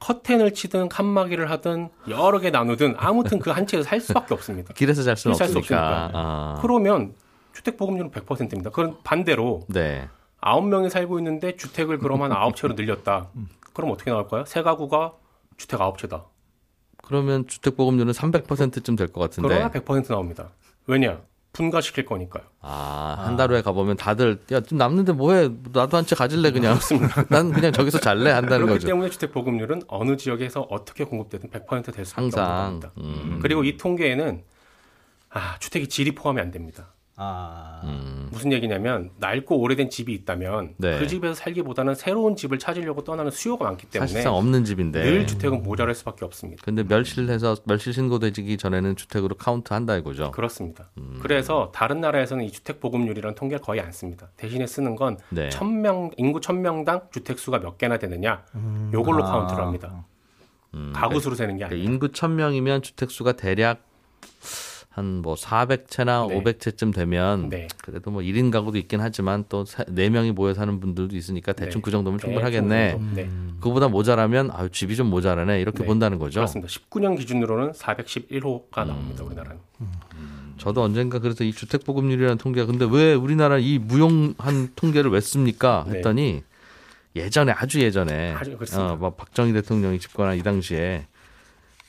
커튼을 0.00 0.54
치든 0.54 0.88
칸막이를 0.88 1.50
하든 1.50 1.88
여러 2.08 2.38
개 2.38 2.50
나누든 2.50 2.94
아무튼 2.98 3.38
그 3.40 3.50
한 3.50 3.66
채를 3.66 3.84
살 3.84 4.00
수밖에 4.00 4.34
없습니다. 4.34 4.72
길에서 4.74 5.02
잘 5.02 5.16
수는 5.16 5.32
없으니까. 5.34 5.58
없으니까. 5.58 6.10
아. 6.14 6.58
그러면 6.62 7.14
주택 7.52 7.76
보급률은 7.76 8.10
100%입니다. 8.12 8.70
그럼 8.70 8.98
반대로 9.02 9.62
네. 9.68 10.08
아홉 10.40 10.68
명이 10.68 10.90
살고 10.90 11.18
있는데 11.18 11.56
주택을 11.56 11.98
그럼 11.98 12.22
한 12.22 12.30
아홉 12.32 12.54
채로 12.54 12.74
늘렸다. 12.74 13.30
그럼 13.72 13.90
어떻게 13.90 14.10
나올까요? 14.12 14.44
세 14.44 14.62
가구가 14.62 15.14
주택 15.56 15.80
아홉 15.80 15.98
채다. 15.98 16.24
그러면 17.02 17.46
주택 17.48 17.76
보급률은 17.76 18.12
300%쯤 18.12 18.94
될 18.94 19.08
것 19.08 19.20
같은데. 19.20 19.48
그러나 19.48 19.70
100% 19.70 20.08
나옵니다. 20.10 20.50
왜냐? 20.86 21.20
분가시킬 21.58 22.04
거니까요. 22.06 22.44
아, 22.60 23.16
한 23.18 23.36
달 23.36 23.50
후에 23.50 23.62
가보면 23.62 23.96
다들, 23.96 24.40
야, 24.52 24.60
좀 24.60 24.78
남는데 24.78 25.12
뭐해? 25.12 25.50
나도 25.72 25.96
한 25.96 26.06
채 26.06 26.14
가질래, 26.16 26.52
그냥. 26.52 26.78
난 27.28 27.52
그냥 27.52 27.72
저기서 27.72 27.98
잘래? 28.00 28.30
한다는 28.30 28.66
그렇기 28.66 28.74
거죠. 28.80 28.86
때문에 28.86 29.10
주택 29.10 29.32
보급률은 29.32 29.82
어느 29.88 30.16
지역에서 30.16 30.62
어떻게 30.70 31.04
공급되든 31.04 31.50
100%될 31.50 32.04
수밖에 32.06 32.24
없는 32.26 32.38
항상. 32.38 32.80
겁니다. 32.80 32.92
음. 32.98 33.38
그리고 33.42 33.64
이 33.64 33.76
통계에는 33.76 34.42
아, 35.30 35.58
주택이 35.58 35.88
질이 35.88 36.14
포함이 36.14 36.40
안 36.40 36.50
됩니다. 36.50 36.92
아, 37.20 37.80
음. 37.82 38.28
무슨 38.30 38.52
얘기냐면 38.52 39.10
낡고 39.18 39.58
오래된 39.58 39.90
집이 39.90 40.14
있다면 40.14 40.74
네. 40.76 40.98
그 41.00 41.08
집에서 41.08 41.34
살기보다는 41.34 41.96
새로운 41.96 42.36
집을 42.36 42.60
찾으려고 42.60 43.02
떠나는 43.02 43.32
수요가 43.32 43.64
많기 43.64 43.86
때문에 43.86 44.06
사실상 44.06 44.34
없는 44.36 44.64
집인데. 44.64 45.02
늘 45.02 45.26
주택은 45.26 45.64
모자랄 45.64 45.96
수밖에 45.96 46.24
없습니다. 46.24 46.62
근데 46.64 46.84
멸실해서, 46.84 47.56
멸실 47.64 47.92
신고되기 47.92 48.56
전에는 48.56 48.94
주택으로 48.94 49.34
카운트 49.34 49.72
한다 49.72 49.96
이거죠. 49.96 50.30
그렇습니다. 50.30 50.90
음. 50.98 51.18
그래서 51.20 51.72
다른 51.74 52.00
나라에서는 52.00 52.44
이 52.44 52.52
주택 52.52 52.78
보급률이라는 52.78 53.34
통계를 53.34 53.60
거의 53.62 53.80
안 53.80 53.90
씁니다. 53.90 54.28
대신에 54.36 54.68
쓰는 54.68 54.94
건 54.94 55.18
네. 55.30 55.48
천명 55.48 56.12
인구 56.16 56.40
천명당 56.40 57.08
주택 57.10 57.40
수가 57.40 57.58
몇 57.58 57.78
개나 57.78 57.98
되느냐 57.98 58.44
요걸로 58.92 59.24
아. 59.24 59.32
카운트를 59.32 59.64
합니다. 59.64 60.04
음, 60.74 60.92
가구 60.94 61.18
수로 61.18 61.34
세는 61.34 61.56
게 61.56 61.64
그러니까 61.64 61.74
아니에요. 61.74 61.90
인구 61.90 62.08
1000명이면 62.08 62.82
주택 62.82 63.10
수가 63.10 63.32
대략 63.32 63.87
한 64.98 65.18
뭐 65.22 65.34
400채나 65.34 66.28
네. 66.28 66.40
500채쯤 66.42 66.94
되면 66.94 67.48
네. 67.48 67.68
그래도 67.82 68.10
뭐 68.10 68.22
1인 68.22 68.50
가구도 68.50 68.78
있긴 68.78 69.00
하지만 69.00 69.44
또 69.48 69.64
4명이 69.64 70.32
모여 70.32 70.54
사는 70.54 70.80
분들도 70.80 71.16
있으니까 71.16 71.52
대충 71.52 71.80
네. 71.80 71.84
그 71.84 71.90
정도면 71.90 72.18
충분하겠네. 72.18 72.92
그 72.92 72.98
정도. 72.98 73.14
네. 73.14 73.28
그보다 73.60 73.88
모자라면 73.88 74.50
아유 74.52 74.68
집이 74.70 74.96
좀 74.96 75.08
모자라네 75.08 75.60
이렇게 75.60 75.78
네. 75.80 75.86
본다는 75.86 76.18
거죠. 76.18 76.40
그렇습니다. 76.40 76.68
19년 76.72 77.16
기준으로는 77.18 77.72
411호가 77.72 78.82
음. 78.82 78.88
나옵니다. 78.88 79.24
우리나라는. 79.24 79.58
저도 80.58 80.82
언젠가 80.82 81.18
그래서 81.20 81.44
이 81.44 81.52
주택 81.52 81.84
보급률이라는 81.84 82.38
통계가 82.38 82.66
근데 82.66 82.86
왜 82.90 83.14
우리나라 83.14 83.58
이 83.58 83.78
무용한 83.78 84.70
통계를 84.74 85.10
왜 85.10 85.20
씁니까? 85.20 85.84
네. 85.88 85.96
했더니 85.98 86.42
예전에 87.16 87.52
아주 87.52 87.80
예전에 87.80 88.34
아주. 88.34 88.56
어, 88.74 88.96
뭐 88.96 89.10
박정희 89.10 89.52
대통령이 89.52 89.98
집권한 89.98 90.36
이 90.36 90.42
당시에 90.42 91.06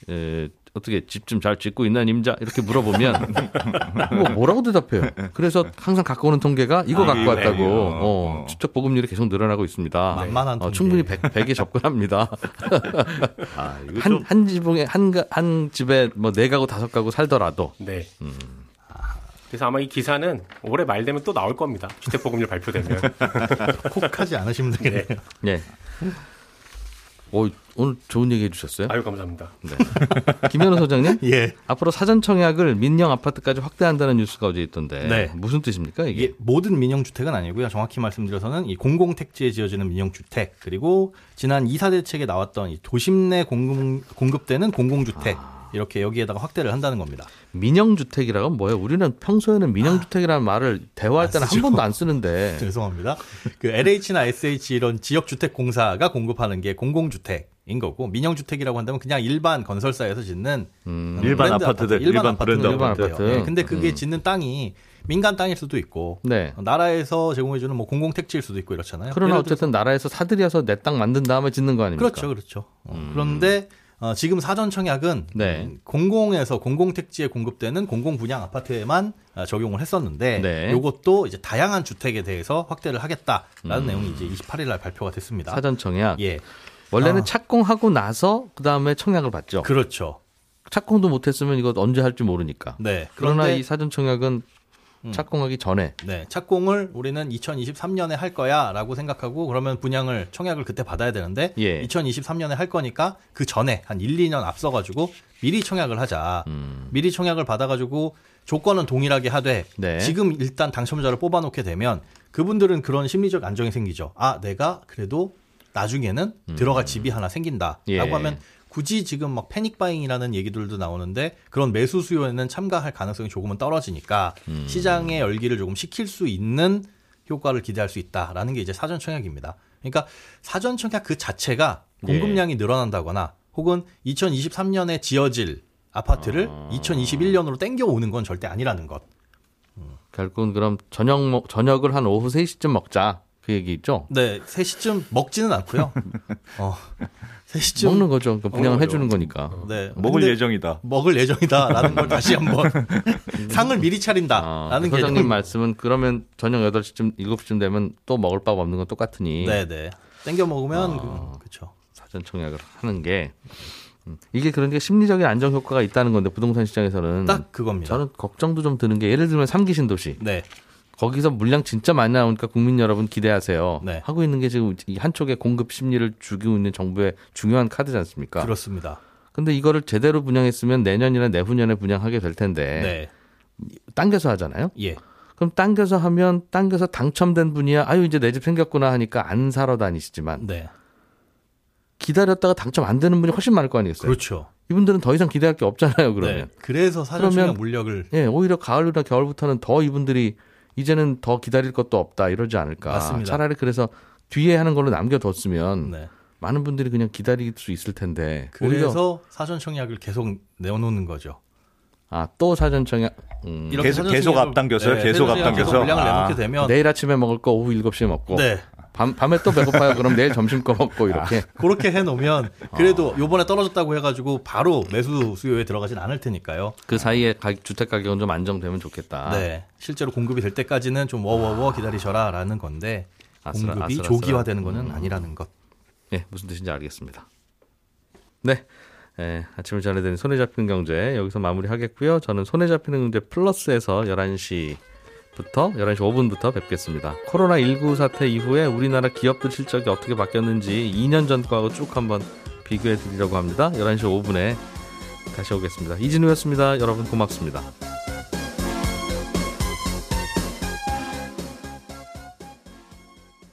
에, 0.10 0.50
어떻게 0.74 1.06
집 1.06 1.26
좀 1.26 1.42
잘 1.42 1.58
짓고 1.58 1.86
있나 1.86 2.02
임자 2.04 2.36
이렇게 2.42 2.62
물어보면 2.62 3.34
뭐 4.14 4.30
뭐라고 4.30 4.62
대답해요. 4.64 5.10
그래서 5.34 5.66
항상 5.78 6.04
갖고 6.04 6.28
오는 6.28 6.40
통계가 6.40 6.84
이거 6.88 7.04
아, 7.04 7.08
갖고 7.08 7.22
이거, 7.22 7.32
왔다고. 7.32 7.64
어, 7.66 8.00
어. 8.02 8.46
주택 8.48 8.74
보급률이 8.74 9.08
계속 9.08 9.28
늘어나고 9.28 9.66
있습니다. 9.66 10.16
만만한 10.16 10.56
어, 10.58 10.60
통계. 10.72 10.76
충분히 10.78 11.04
100, 11.04 11.22
100 11.34 11.50
에 11.50 11.54
접근합니다. 11.54 12.30
아, 13.58 13.78
한, 14.00 14.12
좀 14.12 14.24
한 14.26 14.48
지붕에, 14.48 14.84
한, 14.86 15.12
가- 15.12 15.26
한 15.30 15.70
집에 15.72 16.10
뭐 16.16 16.32
네 16.32 16.48
가구, 16.50 16.68
다섯 16.68 16.92
가구 16.92 17.12
살더라도. 17.12 17.74
네. 17.80 18.06
음. 18.22 18.34
그래서 19.50 19.66
아마 19.66 19.80
이 19.80 19.88
기사는 19.90 20.42
올해 20.62 20.86
말 20.86 21.04
되면 21.06 21.24
또 21.24 21.34
나올 21.34 21.56
겁니다. 21.58 21.88
주택 22.00 22.22
보급률 22.22 22.48
발표되면. 22.48 23.02
콕하지 23.92 24.36
않으시면 24.36 24.72
되겠네요. 24.74 25.06
예. 25.48 25.62
오, 27.32 27.48
오늘 27.76 27.96
좋은 28.08 28.32
얘기 28.32 28.44
해주셨어요. 28.46 28.88
아유 28.90 29.04
감사합니다. 29.04 29.52
김현우 30.52 30.78
소장님, 30.78 31.20
예. 31.32 31.54
앞으로 31.68 31.92
사전 31.92 32.22
청약을 32.22 32.76
민영 32.76 33.12
아파트까지 33.12 33.62
확대한다는 33.62 34.18
뉴스가 34.18 34.48
어제 34.48 34.62
있던데. 34.64 35.08
네. 35.08 35.32
무슨 35.36 35.62
뜻입니까, 35.62 36.06
이게? 36.06 36.24
이게 36.24 36.34
모든 36.38 36.78
민영 36.80 37.04
주택은 37.04 37.34
아니고요. 37.34 37.70
정확히 37.70 38.00
말씀드려서는 38.00 38.68
이 38.70 38.76
공공 38.76 39.16
택지에 39.16 39.52
지어지는 39.52 39.90
민영 39.90 40.12
주택 40.12 40.56
그리고 40.60 41.14
지난 41.36 41.68
이사 41.68 41.90
대책에 41.90 42.26
나왔던 42.26 42.72
이 42.72 42.80
도심 42.82 43.30
내 43.30 43.44
공급, 43.44 44.16
공급되는 44.16 44.72
공공 44.72 45.06
주택 45.06 45.38
이렇게 45.74 46.02
여기에다가 46.02 46.40
확대를 46.40 46.72
한다는 46.74 46.98
겁니다. 46.98 47.26
민영주택이라고 47.52 48.50
뭐예요? 48.52 48.78
우리는 48.78 49.16
평소에는 49.20 49.74
민영주택이라는 49.74 50.44
말을 50.44 50.82
대화할 50.96 51.30
때는 51.30 51.44
한 51.44 51.50
쓰죠. 51.50 51.62
번도 51.62 51.82
안 51.82 51.92
쓰는데. 51.92 52.58
죄송합니다. 52.60 53.18
그 53.60 53.68
LH나 53.68 54.26
SH 54.26 54.76
이런 54.76 55.00
지역주택공사가 55.02 56.12
공급하는 56.12 56.62
게 56.62 56.76
공공주택 56.76 57.52
인 57.66 57.78
거고 57.78 58.08
민영주택이라고 58.08 58.80
한다면 58.80 58.98
그냥 59.00 59.22
일반 59.22 59.64
건설사에서 59.64 60.24
짓는 60.24 60.66
음, 60.88 61.20
일반 61.24 61.50
브랜드 61.50 61.64
아파트들, 61.66 61.98
아파트, 61.98 62.04
일반 62.04 62.26
일반 62.26 62.38
브랜드 62.38 62.66
일반. 62.66 62.92
아파트. 62.94 63.22
네, 63.22 63.44
근데 63.44 63.62
그게 63.64 63.90
음. 63.90 63.96
짓는 63.96 64.24
땅이 64.24 64.74
민간 65.06 65.36
땅일 65.36 65.56
수도 65.56 65.78
있고 65.78 66.20
네. 66.24 66.52
나라에서 66.58 67.36
제공해주는 67.36 67.76
뭐 67.76 67.86
공공 67.86 68.14
택지일 68.14 68.42
수도 68.42 68.58
있고 68.58 68.74
이렇잖아요. 68.74 69.12
그러나 69.14 69.38
어쨌든 69.38 69.70
나라에서 69.70 70.10
사들여서 70.10 70.66
내 70.66 70.78
땅 70.78 70.98
만든 70.98 71.22
다음에 71.22 71.52
짓는 71.52 71.76
거 71.78 71.84
아닙니까? 71.84 72.10
그렇죠, 72.10 72.28
그렇죠. 72.30 72.66
어, 72.86 73.10
그런데 73.14 73.70
어, 74.02 74.14
지금 74.14 74.40
사전 74.40 74.70
청약은 74.70 75.28
네. 75.36 75.64
음, 75.66 75.80
공공에서 75.84 76.60
공공 76.60 76.94
택지에 76.94 77.28
공급되는 77.28 77.86
공공 77.86 78.18
분양 78.18 78.42
아파트에만 78.44 79.14
어, 79.36 79.46
적용을 79.46 79.82
했었는데 79.82 80.40
네. 80.40 80.74
이것도 80.76 81.28
이제 81.28 81.38
다양한 81.38 81.84
주택에 81.84 82.24
대해서 82.24 82.66
확대를 82.70 83.04
하겠다라는 83.04 83.86
내용이 83.86 84.10
이제 84.12 84.26
28일 84.26 84.68
날 84.68 84.80
발표가 84.80 85.12
됐습니다. 85.12 85.52
음. 85.52 85.56
사전 85.56 85.78
청약. 85.78 86.20
예, 86.22 86.40
원래는 86.92 87.22
아. 87.22 87.24
착공하고 87.26 87.90
나서 87.90 88.48
그 88.56 88.64
다음에 88.64 88.96
청약을 88.96 89.32
받죠. 89.32 89.64
그렇죠. 89.64 90.22
착공도 90.70 91.10
못했으면 91.10 91.58
이거 91.58 91.74
언제 91.76 92.02
할지 92.02 92.24
모르니까. 92.24 92.78
네. 92.80 93.10
그러나 93.16 93.50
이 93.50 93.64
사전 93.64 93.90
청약은 93.90 94.44
음. 95.06 95.12
착공하기 95.12 95.58
전에. 95.58 95.94
네, 96.06 96.26
착공을 96.30 96.92
우리는 96.94 97.30
2023년에 97.30 98.16
할 98.16 98.34
거야라고 98.34 98.96
생각하고 98.96 99.48
그러면 99.48 99.80
분양을 99.80 100.28
청약을 100.32 100.66
그때 100.66 100.84
받아야 100.84 101.12
되는데 101.12 101.54
예. 101.58 101.82
2023년에 101.84 102.56
할 102.56 102.70
거니까 102.70 103.18
그 103.34 103.46
전에 103.46 103.82
한 103.86 104.02
1, 104.02 104.18
2년 104.18 104.44
앞서 104.44 104.72
가지고 104.72 105.14
미리 105.42 105.62
청약을 105.62 106.00
하자. 106.00 106.44
음. 106.48 106.88
미리 106.92 107.12
청약을 107.12 107.46
받아 107.46 107.68
가지고 107.68 108.16
조건은 108.46 108.86
동일하게 108.86 109.30
하되 109.30 109.66
네. 109.78 110.00
지금 110.00 110.34
일단 110.40 110.72
당첨자를 110.72 111.20
뽑아 111.20 111.40
놓게 111.42 111.64
되면 111.64 112.02
그분들은 112.32 112.82
그런 112.82 113.08
심리적 113.08 113.44
안정이 113.44 113.72
생기죠. 113.72 114.12
아, 114.16 114.40
내가 114.42 114.82
그래도 114.88 115.36
나중에는 115.74 116.34
들어갈 116.56 116.86
집이 116.86 117.10
하나 117.10 117.30
생긴다라고 117.30 117.84
음. 117.88 117.94
예. 117.94 118.00
하면 118.00 118.40
굳이 118.70 119.04
지금 119.04 119.32
막 119.32 119.50
패닉 119.50 119.78
바잉이라는 119.78 120.36
얘기들도 120.36 120.78
나오는데 120.78 121.36
그런 121.50 121.72
매수 121.72 122.02
수요에는 122.02 122.48
참가할 122.48 122.94
가능성이 122.94 123.28
조금은 123.30 123.58
떨어지니까 123.58 124.36
음. 124.48 124.66
시장의 124.68 125.20
열기를 125.20 125.58
조금 125.58 125.76
식힐 125.76 126.08
수 126.08 126.28
있는 126.28 126.84
효과를 127.30 127.62
기대할 127.62 127.90
수 127.90 128.00
있다라는 128.00 128.54
게 128.54 128.62
이제 128.62 128.72
사전 128.72 129.00
청약입니다. 129.00 129.56
그러니까 129.80 130.08
사전 130.42 130.78
청약 130.78 131.04
그 131.04 131.18
자체가 131.18 131.84
예. 132.08 132.20
공급량이 132.20 132.56
늘어난다거나 132.56 133.34
혹은 133.54 133.84
2023년에 134.06 135.02
지어질 135.02 135.64
아파트를 135.92 136.48
아. 136.50 136.70
2021년으로 136.72 137.60
땡겨 137.60 137.86
오는 137.86 138.12
건 138.12 138.24
절대 138.24 138.48
아니라는 138.48 138.88
것. 138.88 139.04
결국은 140.12 140.54
그럼 140.54 140.78
저녁 140.90 141.22
먹, 141.30 141.50
저녁을 141.50 141.96
한 141.96 142.06
오후 142.06 142.28
3시쯤 142.28 142.72
먹자. 142.72 143.22
그 143.50 143.54
얘기 143.54 143.74
있죠? 143.74 144.06
네, 144.10 144.40
3시쯤 144.42 145.06
먹지는 145.10 145.52
않고요. 145.52 145.92
어, 146.60 146.76
3시쯤 147.48 147.88
먹는 147.88 148.08
거죠. 148.10 148.40
그 148.40 148.50
분양을 148.50 148.78
먹는 148.78 148.84
해주는 148.84 149.08
거죠. 149.08 149.18
거니까. 149.18 149.50
네, 149.68 149.92
먹을 149.96 150.22
예정이다. 150.22 150.82
먹을 150.84 151.18
예정이다라는 151.18 151.96
걸 151.96 152.08
다시 152.08 152.36
한번 152.36 152.70
상을 153.50 153.76
미리 153.80 153.98
아, 153.98 154.00
차린다라는 154.00 154.92
게 154.92 154.96
소장님 154.98 155.28
말씀은 155.28 155.74
그러면 155.78 156.28
저녁 156.38 156.60
8시쯤, 156.60 157.18
7시쯤 157.18 157.60
되면 157.60 157.94
또 158.06 158.20
먹을 158.20 158.40
밥 158.44 158.52
없는 158.52 158.78
건 158.78 158.86
똑같으니 158.86 159.48
네, 159.48 159.68
네. 159.68 159.90
땡겨 160.26 160.46
먹으면 160.46 160.92
아. 160.92 161.32
그, 161.34 161.40
그렇죠. 161.40 161.74
사전 161.94 162.24
청약을 162.24 162.60
하는 162.82 163.02
게 163.02 163.32
음, 164.06 164.18
이게 164.32 164.52
그런 164.52 164.70
게 164.70 164.78
심리적인 164.78 165.26
안정 165.26 165.54
효과가 165.54 165.82
있다는 165.82 166.14
건데 166.14 166.30
부동산 166.30 166.68
시장에서는 166.68 167.26
딱 167.26 167.52
그겁니다. 167.52 167.88
저는 167.88 168.10
걱정도 168.16 168.62
좀 168.62 168.78
드는 168.78 169.00
게 169.00 169.10
예를 169.10 169.28
들면 169.28 169.48
삼기 169.48 169.74
신도시 169.74 170.18
네, 170.20 170.44
거기서 171.00 171.30
물량 171.30 171.64
진짜 171.64 171.94
많이 171.94 172.12
나오니까 172.14 172.48
국민 172.48 172.78
여러분 172.80 173.08
기대하세요. 173.08 173.82
네. 173.86 174.02
하고 174.04 174.22
있는 174.22 174.40
게 174.42 174.50
지금 174.50 174.76
이 174.86 174.98
한쪽에 174.98 175.36
공급 175.36 175.72
심리를 175.72 176.14
주고 176.20 176.50
있는 176.58 176.74
정부의 176.74 177.14
중요한 177.34 177.70
카드지 177.70 177.96
않습니까? 177.98 178.42
그렇습니다. 178.44 179.00
근데 179.32 179.54
이거를 179.56 179.82
제대로 179.84 180.22
분양했으면 180.24 180.84
내년이나 180.84 181.30
내후년에 181.30 181.76
분양하게 181.76 182.20
될 182.20 182.34
텐데 182.34 182.82
네, 182.82 183.70
당겨서 183.96 184.30
하잖아요. 184.32 184.72
예, 184.82 184.98
그럼 185.38 185.52
당겨서 185.56 185.96
하면 185.98 186.42
당겨서 186.52 186.88
당첨된 186.88 187.54
분이야. 187.54 187.86
아유 187.88 188.04
이제 188.04 188.20
내 188.20 188.34
집 188.34 188.44
생겼구나 188.44 188.92
하니까 188.92 189.32
안 189.32 189.52
사러 189.52 189.78
다니시지만 189.78 190.48
네, 190.48 190.68
기다렸다가 192.00 192.54
당첨 192.54 192.84
안 192.84 193.00
되는 193.00 193.22
분이 193.22 193.32
훨씬 193.32 193.54
많을 193.54 193.70
거 193.70 193.80
아니겠어요. 193.80 194.10
그렇죠. 194.10 194.48
이분들은 194.70 195.00
더 195.00 195.16
이상 195.16 195.30
기대할 195.30 195.56
게 195.56 195.64
없잖아요. 195.66 196.14
그러면 196.14 196.36
네, 196.38 196.46
그래서 196.62 197.06
사전 197.06 197.32
그러면- 197.32 197.56
물력을 197.56 198.06
예 198.14 198.26
오히려 198.26 198.58
가을이나 198.58 199.02
겨울부터는 199.04 199.60
더 199.60 199.82
이분들이 199.82 200.36
이제는 200.80 201.20
더 201.22 201.40
기다릴 201.42 201.74
것도 201.74 201.98
없다 202.00 202.30
이러지 202.30 202.56
않을까. 202.58 202.92
맞습니다. 202.92 203.30
차라리 203.32 203.56
그래서 203.56 203.90
뒤에 204.30 204.56
하는 204.56 204.74
걸로 204.76 204.90
남겨뒀으면 204.90 205.92
네. 205.92 206.08
많은 206.40 206.64
분들이 206.64 206.90
그냥 206.90 207.10
기다릴 207.12 207.54
수 207.58 207.72
있을 207.74 207.94
텐데 207.94 208.50
오히려 208.62 208.80
그래서 208.84 209.22
사전 209.30 209.60
청약을 209.60 209.98
계속 209.98 210.38
내어놓는 210.58 211.06
거죠. 211.06 211.40
아 212.12 212.28
또 212.38 212.56
사전 212.56 212.86
청약 212.86 213.16
음, 213.46 213.70
계속- 213.82 214.04
계속 214.10 214.36
앞당겨서요? 214.38 214.96
네, 214.96 215.04
계속 215.04 215.30
앞당겨서? 215.30 215.80
물량을 215.80 216.04
아. 216.04 216.14
내놓게 216.24 216.36
되면 216.36 216.68
내일 216.68 216.88
아침에 216.88 217.16
먹을 217.18 217.38
거 217.38 217.52
오후 217.52 217.72
7시에 217.72 218.08
먹고 218.08 218.36
네, 218.38 218.58
밤, 218.94 219.14
밤에 219.16 219.38
또 219.44 219.52
배고파요. 219.52 219.96
그럼 219.96 220.16
내일 220.16 220.34
점심 220.34 220.64
거 220.64 220.74
먹고 220.74 221.08
이렇게 221.08 221.42
그렇게 221.58 221.92
해놓으면 221.92 222.50
그래도 222.76 223.16
요번에 223.18 223.46
떨어졌다고 223.46 223.96
해가지고 223.96 224.44
바로 224.44 224.84
매수 224.92 225.36
수요에 225.38 225.64
들어가진 225.64 225.98
않을 225.98 226.20
테니까요. 226.20 226.74
그 226.86 226.98
사이에 226.98 227.34
가- 227.34 227.54
주택 227.64 227.90
가격은 227.90 228.20
좀 228.20 228.30
안정되면 228.30 228.80
좋겠다. 228.80 229.30
네, 229.32 229.64
실제로 229.78 230.12
공급이 230.12 230.42
될 230.42 230.54
때까지는 230.54 231.08
좀 231.08 231.26
워워워 231.26 231.72
기다리셔라 231.74 232.32
라는 232.32 232.58
건데 232.58 233.08
아슬아- 233.44 233.52
공급이 233.74 233.84
아슬아슬한. 233.84 234.04
조기화되는 234.04 234.64
거는 234.64 234.80
음. 234.88 234.92
아니라는 234.92 235.36
것. 235.36 235.48
예, 236.14 236.26
무슨 236.30 236.48
뜻인지 236.50 236.70
알겠습니다. 236.72 237.28
네. 238.42 238.66
예, 239.20 239.46
아침을 239.58 239.82
전해드린 239.82 240.16
손에 240.16 240.38
잡히는 240.38 240.68
경제 240.68 241.16
여기서 241.18 241.40
마무리하겠고요. 241.40 242.22
저는 242.22 242.46
손에 242.46 242.68
잡히는 242.68 243.00
경제 243.12 243.20
플러스에서 243.20 244.02
11시 244.04 244.78
부터 245.40 245.72
11시 245.72 245.98
5분부터 245.98 246.54
뵙겠습니다. 246.54 247.16
코로나19 247.28 247.96
사태 247.96 248.28
이후에 248.28 248.66
우리나라 248.66 249.08
기업들 249.08 249.52
실적이 249.52 249.90
어떻게 249.90 250.14
바뀌었는지 250.14 250.92
2년 250.94 251.28
전과하고 251.30 251.70
쭉 251.70 251.96
한번 251.96 252.22
비교해 252.66 252.98
드리려고 252.98 253.38
합니다. 253.38 253.72
11시 253.74 254.02
5분에 254.02 254.56
다시 255.36 255.54
오겠습니다. 255.54 255.96
이진우였습니다. 255.96 256.80
여러분 256.80 257.06
고맙습니다. 257.06 257.62